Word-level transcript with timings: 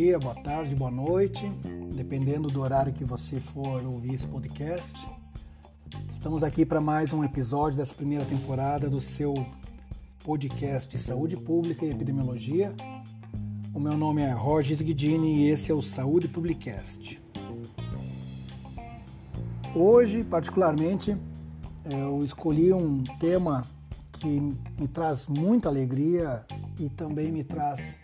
dia, 0.00 0.18
boa 0.18 0.34
tarde, 0.34 0.74
boa 0.74 0.90
noite, 0.90 1.46
dependendo 1.94 2.48
do 2.48 2.62
horário 2.62 2.90
que 2.90 3.04
você 3.04 3.38
for 3.38 3.84
ouvir 3.84 4.14
esse 4.14 4.26
podcast. 4.26 4.96
Estamos 6.10 6.42
aqui 6.42 6.64
para 6.64 6.80
mais 6.80 7.12
um 7.12 7.22
episódio 7.22 7.76
dessa 7.76 7.94
primeira 7.94 8.24
temporada 8.24 8.88
do 8.88 8.98
seu 8.98 9.34
podcast 10.24 10.88
de 10.88 10.98
saúde 10.98 11.36
pública 11.36 11.84
e 11.84 11.90
epidemiologia. 11.90 12.74
O 13.74 13.78
meu 13.78 13.94
nome 13.94 14.22
é 14.22 14.32
Roger 14.32 14.82
Guidini 14.82 15.42
e 15.42 15.48
esse 15.50 15.70
é 15.70 15.74
o 15.74 15.82
Saúde 15.82 16.28
Publicast. 16.28 17.20
Hoje, 19.74 20.24
particularmente, 20.24 21.14
eu 21.84 22.24
escolhi 22.24 22.72
um 22.72 23.04
tema 23.18 23.66
que 24.12 24.40
me 24.80 24.88
traz 24.88 25.26
muita 25.26 25.68
alegria 25.68 26.46
e 26.78 26.88
também 26.88 27.30
me 27.30 27.44
traz 27.44 27.98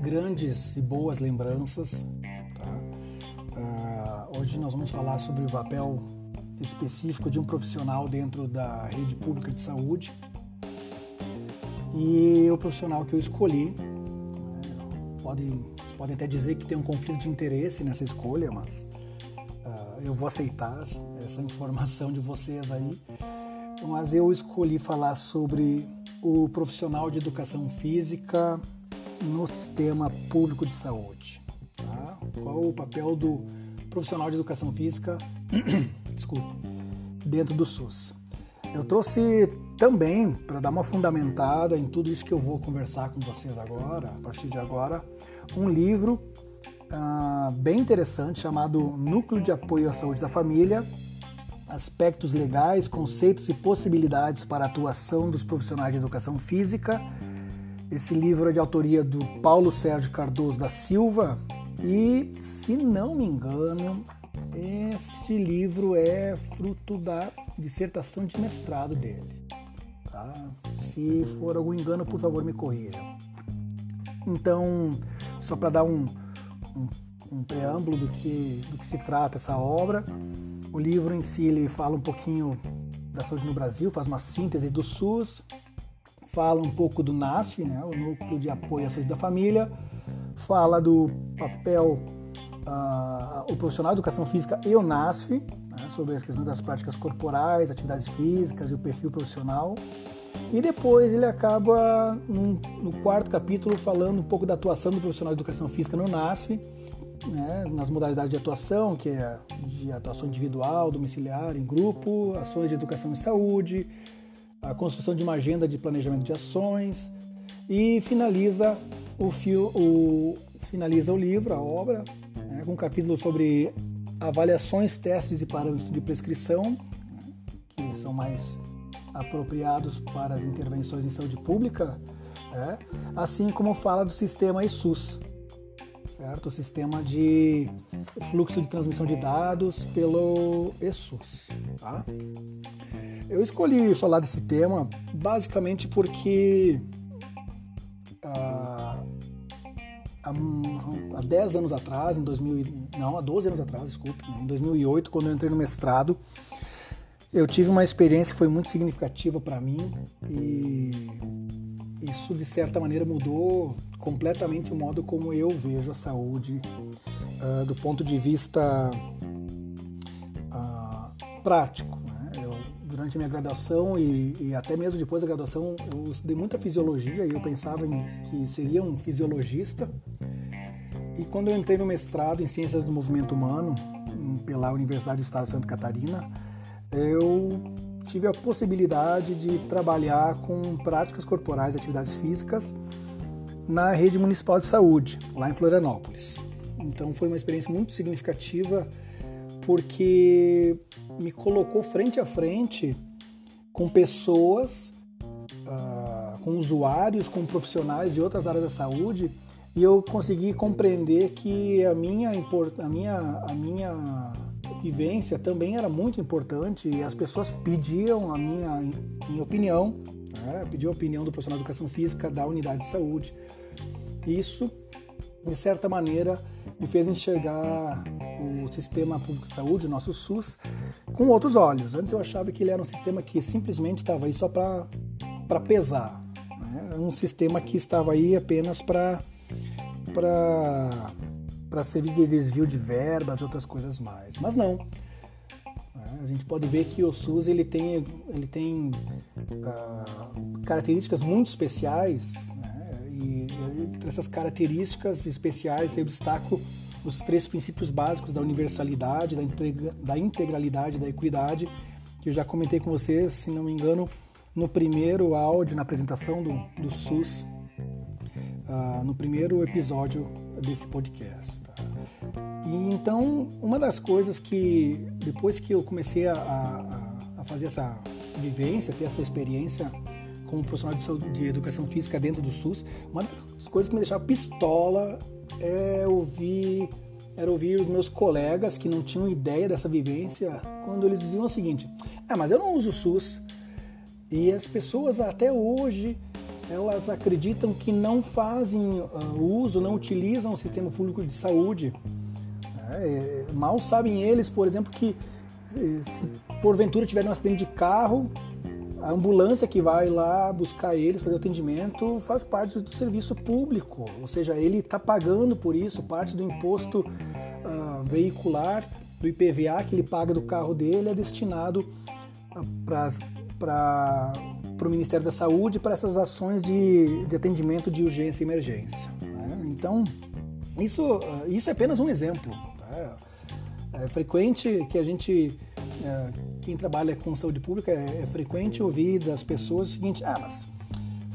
grandes 0.00 0.76
e 0.76 0.80
boas 0.80 1.18
lembranças. 1.18 2.06
Tá? 2.54 4.30
Uh, 4.32 4.38
hoje 4.40 4.58
nós 4.58 4.72
vamos 4.72 4.90
falar 4.90 5.18
sobre 5.18 5.44
o 5.44 5.50
papel 5.50 6.02
específico 6.60 7.30
de 7.30 7.38
um 7.38 7.44
profissional 7.44 8.08
dentro 8.08 8.48
da 8.48 8.86
rede 8.86 9.14
pública 9.14 9.50
de 9.50 9.60
saúde. 9.60 10.12
E 11.94 12.50
o 12.50 12.56
profissional 12.56 13.04
que 13.04 13.12
eu 13.12 13.20
escolhi, 13.20 13.74
podem, 15.22 15.62
podem 15.98 16.14
até 16.14 16.26
dizer 16.26 16.54
que 16.54 16.66
tem 16.66 16.78
um 16.78 16.82
conflito 16.82 17.20
de 17.20 17.28
interesse 17.28 17.84
nessa 17.84 18.02
escolha, 18.02 18.50
mas 18.50 18.86
uh, 19.66 20.00
eu 20.02 20.14
vou 20.14 20.28
aceitar 20.28 20.80
essa 21.24 21.42
informação 21.42 22.10
de 22.10 22.20
vocês 22.20 22.72
aí. 22.72 22.98
Mas 23.86 24.14
eu 24.14 24.32
escolhi 24.32 24.78
falar 24.78 25.14
sobre 25.14 25.86
o 26.22 26.48
profissional 26.48 27.10
de 27.10 27.18
educação 27.18 27.68
física 27.68 28.60
no 29.22 29.46
sistema 29.46 30.10
público 30.28 30.66
de 30.66 30.74
saúde. 30.74 31.42
Tá? 31.76 32.18
Qual 32.42 32.60
o 32.60 32.72
papel 32.72 33.14
do 33.16 33.44
profissional 33.88 34.30
de 34.30 34.36
educação 34.36 34.72
física 34.72 35.18
desculpa, 36.14 36.54
dentro 37.24 37.54
do 37.54 37.64
SUS? 37.64 38.14
Eu 38.72 38.84
trouxe 38.84 39.48
também, 39.76 40.32
para 40.32 40.60
dar 40.60 40.70
uma 40.70 40.84
fundamentada 40.84 41.76
em 41.76 41.88
tudo 41.88 42.10
isso 42.10 42.24
que 42.24 42.32
eu 42.32 42.38
vou 42.38 42.58
conversar 42.58 43.10
com 43.10 43.18
vocês 43.18 43.58
agora, 43.58 44.08
a 44.08 44.22
partir 44.22 44.48
de 44.48 44.58
agora, 44.58 45.04
um 45.56 45.68
livro 45.68 46.20
uh, 46.92 47.50
bem 47.50 47.80
interessante 47.80 48.40
chamado 48.40 48.80
Núcleo 48.96 49.42
de 49.42 49.50
Apoio 49.50 49.90
à 49.90 49.92
Saúde 49.92 50.20
da 50.20 50.28
Família, 50.28 50.86
aspectos 51.66 52.32
legais, 52.32 52.86
conceitos 52.86 53.48
e 53.48 53.54
possibilidades 53.54 54.44
para 54.44 54.64
a 54.64 54.68
atuação 54.68 55.30
dos 55.30 55.42
profissionais 55.42 55.92
de 55.92 55.98
educação 55.98 56.38
física 56.38 57.00
esse 57.90 58.14
livro 58.14 58.48
é 58.48 58.52
de 58.52 58.58
autoria 58.58 59.02
do 59.02 59.18
Paulo 59.40 59.72
Sérgio 59.72 60.10
Cardoso 60.12 60.58
da 60.58 60.68
Silva 60.68 61.38
e, 61.82 62.32
se 62.40 62.76
não 62.76 63.16
me 63.16 63.24
engano, 63.24 64.04
este 64.54 65.36
livro 65.36 65.96
é 65.96 66.36
fruto 66.56 66.96
da 66.96 67.30
dissertação 67.58 68.24
de 68.24 68.40
mestrado 68.40 68.94
dele. 68.94 69.28
Tá? 70.10 70.32
Se 70.76 71.24
for 71.38 71.56
algum 71.56 71.74
engano, 71.74 72.06
por 72.06 72.20
favor, 72.20 72.44
me 72.44 72.52
corrijam. 72.52 73.16
Então, 74.26 74.90
só 75.40 75.56
para 75.56 75.70
dar 75.70 75.84
um, 75.84 76.06
um, 76.76 76.88
um, 77.32 77.42
preâmbulo 77.42 77.96
do 77.96 78.08
que, 78.08 78.62
do 78.70 78.78
que 78.78 78.86
se 78.86 78.98
trata 78.98 79.38
essa 79.38 79.56
obra, 79.56 80.04
o 80.72 80.78
livro 80.78 81.14
em 81.14 81.22
si 81.22 81.46
ele 81.46 81.68
fala 81.68 81.96
um 81.96 82.00
pouquinho 82.00 82.56
da 83.12 83.24
saúde 83.24 83.44
no 83.44 83.54
Brasil, 83.54 83.90
faz 83.90 84.06
uma 84.06 84.20
síntese 84.20 84.70
do 84.70 84.82
SUS, 84.82 85.42
fala 86.32 86.60
um 86.60 86.70
pouco 86.70 87.02
do 87.02 87.12
NASF, 87.12 87.64
né, 87.64 87.82
o 87.84 87.90
Núcleo 87.90 88.38
de 88.38 88.48
Apoio 88.48 88.86
à 88.86 88.90
Saúde 88.90 89.08
da 89.08 89.16
Família, 89.16 89.70
fala 90.36 90.80
do 90.80 91.10
papel, 91.36 91.98
uh, 92.66 93.52
o 93.52 93.56
profissional 93.56 93.92
de 93.92 93.96
educação 93.96 94.24
física 94.24 94.60
e 94.64 94.74
o 94.76 94.82
NASF, 94.82 95.30
né, 95.30 95.88
sobre 95.88 96.14
as 96.14 96.22
questões 96.22 96.46
das 96.46 96.60
práticas 96.60 96.94
corporais, 96.94 97.70
atividades 97.70 98.06
físicas 98.08 98.70
e 98.70 98.74
o 98.74 98.78
perfil 98.78 99.10
profissional. 99.10 99.74
E 100.52 100.60
depois 100.60 101.12
ele 101.12 101.26
acaba, 101.26 102.16
num, 102.28 102.60
no 102.80 102.92
quarto 103.02 103.28
capítulo, 103.28 103.76
falando 103.76 104.20
um 104.20 104.24
pouco 104.24 104.46
da 104.46 104.54
atuação 104.54 104.92
do 104.92 105.00
profissional 105.00 105.34
de 105.34 105.40
educação 105.40 105.68
física 105.68 105.96
no 105.96 106.06
NASF, 106.06 106.60
né, 107.26 107.64
nas 107.72 107.90
modalidades 107.90 108.30
de 108.30 108.36
atuação, 108.36 108.94
que 108.94 109.08
é 109.08 109.36
de 109.66 109.90
atuação 109.90 110.28
individual, 110.28 110.92
domiciliar, 110.92 111.56
em 111.56 111.64
grupo, 111.64 112.34
ações 112.38 112.68
de 112.68 112.76
educação 112.76 113.12
e 113.12 113.16
saúde, 113.16 113.88
a 114.62 114.74
construção 114.74 115.14
de 115.14 115.22
uma 115.22 115.32
agenda 115.32 115.66
de 115.66 115.78
planejamento 115.78 116.24
de 116.24 116.32
ações 116.32 117.10
e 117.68 118.00
finaliza 118.00 118.76
o, 119.18 119.30
fio, 119.30 119.66
o, 119.74 120.34
finaliza 120.60 121.12
o 121.12 121.16
livro, 121.16 121.54
a 121.54 121.60
obra, 121.60 122.04
né, 122.36 122.62
com 122.64 122.72
um 122.72 122.76
capítulo 122.76 123.16
sobre 123.16 123.72
avaliações, 124.18 124.98
testes 124.98 125.40
e 125.40 125.46
parâmetros 125.46 125.90
de 125.90 126.00
prescrição, 126.00 126.76
que 127.76 127.98
são 127.98 128.12
mais 128.12 128.58
apropriados 129.14 129.98
para 129.98 130.34
as 130.34 130.42
intervenções 130.42 131.04
em 131.04 131.10
saúde 131.10 131.36
pública, 131.36 131.98
né, 132.52 132.78
assim 133.16 133.48
como 133.48 133.72
fala 133.74 134.04
do 134.04 134.12
sistema 134.12 134.64
ESUS, 134.64 135.20
certo? 136.20 136.46
O 136.46 136.50
sistema 136.50 137.02
de 137.02 137.70
fluxo 138.30 138.60
de 138.60 138.68
transmissão 138.68 139.06
de 139.06 139.16
dados 139.16 139.84
pelo 139.94 140.74
ESUS, 140.80 141.50
tá? 141.78 142.04
Eu 143.28 143.42
escolhi 143.42 143.94
falar 143.94 144.20
desse 144.20 144.42
tema 144.42 144.88
basicamente 145.14 145.88
porque 145.88 146.78
ah, 148.22 149.02
há, 150.22 150.30
há 150.30 151.20
10 151.24 151.56
anos 151.56 151.72
atrás, 151.72 152.18
em 152.18 152.22
2000, 152.22 152.88
não, 152.98 153.16
há 153.16 153.22
12 153.22 153.48
anos 153.48 153.60
atrás, 153.60 153.86
desculpe, 153.86 154.22
em 154.42 154.46
2008, 154.46 155.10
quando 155.10 155.28
eu 155.28 155.32
entrei 155.32 155.50
no 155.50 155.56
mestrado, 155.56 156.18
eu 157.32 157.46
tive 157.46 157.70
uma 157.70 157.82
experiência 157.82 158.34
que 158.34 158.38
foi 158.38 158.48
muito 158.48 158.70
significativa 158.70 159.40
para 159.40 159.58
mim 159.58 159.94
e 160.28 161.08
isso 162.10 162.34
de 162.34 162.44
certa 162.44 162.80
maneira 162.80 163.04
mudou 163.04 163.74
completamente 163.98 164.72
o 164.72 164.76
modo 164.76 165.02
como 165.02 165.32
eu 165.32 165.50
vejo 165.50 165.90
a 165.90 165.94
saúde 165.94 166.60
uh, 167.42 167.64
do 167.64 167.74
ponto 167.74 168.02
de 168.02 168.18
vista 168.18 168.90
uh, 170.52 171.42
prático 171.42 172.00
durante 173.00 173.16
a 173.16 173.18
minha 173.18 173.28
graduação 173.28 173.98
e, 173.98 174.36
e, 174.40 174.54
até 174.54 174.76
mesmo 174.76 174.98
depois 174.98 175.22
da 175.22 175.28
graduação, 175.28 175.74
eu 175.92 176.10
estudei 176.10 176.36
muita 176.36 176.58
fisiologia 176.58 177.24
e 177.24 177.30
eu 177.30 177.40
pensava 177.40 177.86
em 177.86 178.04
que 178.24 178.48
seria 178.48 178.82
um 178.82 178.96
fisiologista. 178.96 179.88
E 181.18 181.24
quando 181.24 181.48
eu 181.48 181.56
entrei 181.56 181.78
no 181.78 181.86
mestrado 181.86 182.42
em 182.42 182.46
Ciências 182.46 182.84
do 182.84 182.92
Movimento 182.92 183.34
Humano, 183.34 183.74
pela 184.44 184.72
Universidade 184.72 185.20
do 185.20 185.24
Estado 185.24 185.44
de 185.44 185.50
Santa 185.50 185.66
Catarina, 185.66 186.30
eu 186.92 187.50
tive 188.10 188.26
a 188.26 188.32
possibilidade 188.32 189.34
de 189.34 189.58
trabalhar 189.68 190.34
com 190.42 190.76
práticas 190.76 191.24
corporais, 191.24 191.76
atividades 191.76 192.16
físicas 192.16 192.74
na 193.68 193.92
rede 193.92 194.18
municipal 194.18 194.58
de 194.58 194.66
saúde, 194.66 195.18
lá 195.34 195.48
em 195.48 195.54
Florianópolis. 195.54 196.42
Então 196.78 197.14
foi 197.14 197.28
uma 197.28 197.36
experiência 197.36 197.72
muito 197.72 197.92
significativa 197.92 198.86
porque 199.64 200.76
me 201.20 201.30
colocou 201.30 201.82
frente 201.82 202.18
a 202.18 202.26
frente 202.26 202.96
com 203.72 203.88
pessoas, 203.88 204.92
uh, 205.66 206.38
com 206.40 206.56
usuários, 206.56 207.28
com 207.28 207.46
profissionais 207.46 208.12
de 208.12 208.20
outras 208.20 208.48
áreas 208.48 208.64
da 208.64 208.70
saúde 208.70 209.30
e 209.76 209.82
eu 209.82 210.02
consegui 210.02 210.52
compreender 210.52 211.30
que 211.30 211.84
a 211.84 211.94
minha, 211.94 212.30
a 212.30 212.88
minha, 212.88 213.16
a 213.46 213.54
minha 213.54 214.32
vivência 214.82 215.38
também 215.38 215.76
era 215.76 215.88
muito 215.88 216.20
importante 216.20 216.88
e 216.88 217.02
as 217.02 217.14
pessoas 217.14 217.50
pediam 217.50 218.34
a 218.34 218.38
minha, 218.38 218.82
minha 219.28 219.42
opinião, 219.42 219.96
né? 220.44 220.66
pediam 220.70 220.92
a 220.92 220.94
opinião 220.94 221.24
do 221.24 221.30
profissional 221.30 221.58
de 221.58 221.62
educação 221.62 221.88
física 221.88 222.30
da 222.30 222.46
unidade 222.46 222.80
de 222.80 222.86
saúde. 222.86 223.34
Isso, 224.26 224.70
de 225.46 225.54
certa 225.54 225.88
maneira, 225.88 226.38
me 226.78 226.86
fez 226.86 227.08
enxergar 227.08 228.02
o 228.64 228.72
sistema 228.72 229.18
público 229.18 229.48
de 229.48 229.54
saúde, 229.54 229.86
o 229.86 229.88
nosso 229.88 230.12
SUS, 230.12 230.58
com 231.12 231.28
outros 231.28 231.56
olhos. 231.56 231.94
Antes 231.94 232.12
eu 232.12 232.20
achava 232.20 232.50
que 232.50 232.62
ele 232.62 232.70
era 232.70 232.80
um 232.80 232.84
sistema 232.84 233.20
que 233.22 233.42
simplesmente 233.42 233.98
estava 233.98 234.26
aí 234.26 234.32
só 234.32 234.48
para 234.48 235.60
pesar. 235.66 236.22
Né? 236.72 236.96
Um 236.98 237.12
sistema 237.12 237.60
que 237.60 237.76
estava 237.76 238.12
aí 238.12 238.36
apenas 238.36 238.80
para 238.80 239.20
para 240.14 241.12
servir 241.84 242.14
de 242.14 242.26
desvio 242.26 242.66
de 242.66 242.76
verbas 242.76 243.40
e 243.40 243.44
outras 243.44 243.64
coisas 243.64 243.98
mais. 243.98 244.38
Mas 244.38 244.54
não. 244.56 244.76
Né? 244.76 246.18
A 246.22 246.26
gente 246.26 246.44
pode 246.44 246.66
ver 246.66 246.84
que 246.86 247.02
o 247.02 247.12
SUS 247.12 247.46
ele 247.46 247.64
tem, 247.64 248.04
ele 248.28 248.46
tem 248.46 248.90
uh, 249.36 250.60
características 250.64 251.20
muito 251.20 251.48
especiais 251.48 252.48
né? 252.56 253.08
e, 253.10 253.46
e 253.46 254.08
essas 254.08 254.26
características 254.26 255.26
especiais 255.26 255.96
eu 255.96 256.04
destaco 256.04 256.60
os 257.04 257.18
três 257.20 257.46
princípios 257.46 257.90
básicos 257.90 258.32
da 258.32 258.40
universalidade, 258.40 259.36
da, 259.36 259.42
integra, 259.42 259.94
da 260.02 260.18
integralidade, 260.18 260.98
da 260.98 261.08
equidade, 261.08 261.68
que 262.20 262.28
eu 262.28 262.32
já 262.32 262.44
comentei 262.44 262.78
com 262.78 262.90
vocês, 262.90 263.32
se 263.32 263.50
não 263.50 263.64
me 263.64 263.72
engano, 263.72 264.08
no 264.54 264.68
primeiro 264.68 265.34
áudio, 265.34 265.76
na 265.76 265.82
apresentação 265.82 266.42
do, 266.42 266.52
do 266.82 266.90
SUS, 266.90 267.46
uh, 268.68 269.04
no 269.04 269.14
primeiro 269.14 269.62
episódio 269.62 270.26
desse 270.60 270.86
podcast. 270.86 271.59
E 272.66 272.92
então, 272.92 273.48
uma 273.60 273.78
das 273.78 273.98
coisas 273.98 274.38
que 274.38 275.06
depois 275.24 275.58
que 275.58 275.74
eu 275.74 275.82
comecei 275.82 276.26
a, 276.26 276.34
a, 276.34 277.40
a 277.40 277.44
fazer 277.44 277.66
essa 277.66 277.98
vivência, 278.38 278.92
ter 278.92 279.04
essa 279.04 279.22
experiência 279.22 279.90
como 280.46 280.64
profissional 280.64 280.96
de, 280.96 281.02
saúde, 281.02 281.30
de 281.30 281.46
educação 281.46 281.86
física 281.86 282.18
dentro 282.18 282.42
do 282.42 282.50
SUS, 282.50 282.84
uma 283.12 283.22
das 283.54 283.68
coisas 283.68 283.88
que 283.88 283.94
me 283.94 284.00
deixava 284.00 284.24
pistola 284.24 285.18
é 285.60 286.06
ouvir 286.06 286.88
era 287.36 287.50
ouvir 287.50 287.80
os 287.80 287.86
meus 287.86 288.08
colegas 288.08 288.76
que 288.76 288.88
não 288.88 289.02
tinham 289.02 289.28
ideia 289.28 289.68
dessa 289.68 289.88
vivência 289.88 290.60
quando 290.84 291.06
eles 291.06 291.20
diziam 291.20 291.44
o 291.44 291.48
seguinte: 291.48 291.88
"Ah, 292.28 292.36
mas 292.36 292.50
eu 292.50 292.58
não 292.58 292.74
uso 292.74 292.92
SUS". 292.92 293.40
E 294.30 294.52
as 294.52 294.66
pessoas 294.66 295.20
até 295.20 295.50
hoje 295.50 296.18
elas 296.70 297.08
acreditam 297.08 297.74
que 297.74 297.90
não 297.90 298.22
fazem 298.22 299.00
uh, 299.00 299.42
uso, 299.42 299.80
não 299.80 299.94
utilizam 299.94 300.52
o 300.52 300.56
sistema 300.56 300.90
público 300.90 301.22
de 301.22 301.34
saúde. 301.34 301.92
É, 302.92 303.44
mal 303.52 303.78
sabem 303.78 304.22
eles, 304.22 304.48
por 304.48 304.66
exemplo, 304.66 304.90
que 304.90 305.16
eh, 305.76 306.00
se 306.02 306.26
porventura 306.62 307.06
tiver 307.06 307.24
um 307.24 307.30
acidente 307.30 307.64
de 307.64 307.66
carro, 307.66 308.30
a 309.02 309.10
ambulância 309.10 309.66
que 309.66 309.80
vai 309.80 310.08
lá 310.08 310.52
buscar 310.52 310.94
eles, 310.94 311.22
fazer 311.22 311.34
o 311.34 311.38
atendimento, 311.38 312.20
faz 312.20 312.44
parte 312.44 312.78
do 312.78 312.94
serviço 312.94 313.34
público. 313.34 314.04
Ou 314.20 314.28
seja, 314.28 314.54
ele 314.54 314.78
está 314.78 314.98
pagando 314.98 315.56
por 315.56 315.74
isso, 315.74 316.02
parte 316.02 316.36
do 316.36 316.42
imposto 316.42 317.00
uh, 317.00 318.04
veicular, 318.04 318.86
do 319.20 319.28
IPVA 319.28 319.82
que 319.84 319.94
ele 319.94 320.02
paga 320.02 320.34
do 320.34 320.42
carro 320.42 320.74
dele, 320.74 321.10
é 321.10 321.14
destinado 321.14 321.86
para 323.58 324.32
o 324.82 324.88
Ministério 324.88 325.24
da 325.24 325.32
Saúde 325.32 325.78
para 325.78 325.92
essas 325.92 326.16
ações 326.16 326.62
de, 326.62 327.24
de 327.26 327.36
atendimento 327.36 327.90
de 327.90 328.02
urgência 328.02 328.42
e 328.42 328.46
emergência. 328.46 329.10
Né? 329.22 329.62
Então, 329.66 330.04
isso, 330.78 331.16
uh, 331.16 331.20
isso 331.48 331.70
é 331.70 331.72
apenas 331.72 332.00
um 332.00 332.08
exemplo. 332.08 332.52
Tá? 332.90 333.16
É 333.92 334.08
frequente 334.08 334.86
que 334.90 334.98
a 334.98 335.02
gente 335.02 335.58
é, 336.04 336.30
quem 336.62 336.76
trabalha 336.76 337.16
com 337.16 337.34
saúde 337.34 337.60
pública, 337.60 337.90
é, 337.90 338.22
é, 338.22 338.26
frequente 338.26 338.82
ouvir 338.82 339.18
das 339.18 339.42
pessoas 339.42 339.88
o 339.88 339.92
seguinte: 339.92 340.24
ah, 340.24 340.38
mas 340.40 340.66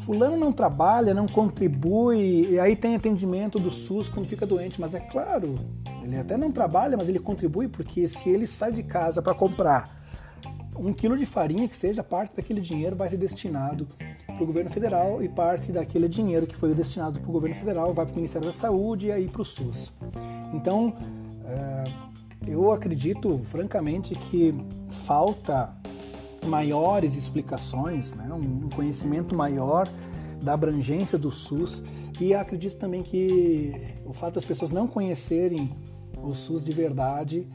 fulano 0.06 0.38
não 0.38 0.52
trabalha, 0.52 1.14
não 1.14 1.28
contribui, 1.28 2.48
e 2.52 2.60
aí 2.60 2.76
tem 2.76 2.96
atendimento 2.96 3.60
do 3.60 3.70
SUS 3.70 4.08
quando 4.08 4.26
fica 4.26 4.46
doente. 4.46 4.80
Mas 4.80 4.94
é 4.94 5.00
claro, 5.00 5.56
ele 6.04 6.18
até 6.18 6.38
não 6.38 6.52
trabalha, 6.52 6.96
mas 6.96 7.10
ele 7.10 7.20
contribui 7.20 7.68
porque 7.68 8.08
se 8.08 8.30
ele 8.30 8.48
sai 8.48 8.72
de 8.72 8.84
casa 8.84 9.22
para 9.22 9.34
comprar 9.34 10.04
um 10.78 10.94
quilo 10.94 11.18
de 11.18 11.26
farinha 11.26 11.68
que 11.68 11.76
seja, 11.78 12.04
parte 12.04 12.36
daquele 12.36 12.60
dinheiro 12.60 12.96
vai 12.96 13.10
ser 13.10 13.18
destinado 13.18 13.88
para 14.26 14.44
o 14.44 14.46
governo 14.46 14.70
federal 14.70 15.24
e 15.24 15.30
parte 15.30 15.72
daquele 15.72 16.10
dinheiro 16.10 16.46
que 16.46 16.56
foi 16.56 16.74
destinado 16.74 17.20
para 17.20 17.30
o 17.30 17.32
governo 17.32 17.56
federal 17.56 17.94
vai 17.94 18.06
para 18.06 18.12
o 18.12 18.16
Ministério 18.16 18.46
da 18.46 18.54
Saúde 18.54 19.08
e 19.08 19.12
aí 19.12 19.28
para 19.28 19.42
o 19.42 19.46
SUS. 19.46 19.94
Então, 20.54 20.94
é, 20.98 21.25
eu 22.48 22.72
acredito, 22.72 23.40
francamente, 23.46 24.14
que 24.16 24.54
falta 25.06 25.76
maiores 26.46 27.16
explicações, 27.16 28.14
né? 28.14 28.32
um 28.32 28.70
conhecimento 28.70 29.36
maior 29.36 29.90
da 30.42 30.54
abrangência 30.54 31.18
do 31.18 31.32
SUS 31.32 31.84
e 32.20 32.34
acredito 32.34 32.78
também 32.78 33.02
que 33.02 33.74
o 34.06 34.14
fato 34.14 34.36
das 34.36 34.46
pessoas 34.46 34.72
não 34.72 34.88
conhecerem 34.88 35.76
o 36.22 36.34
SUS 36.34 36.64
de 36.64 36.72
verdade 36.72 37.48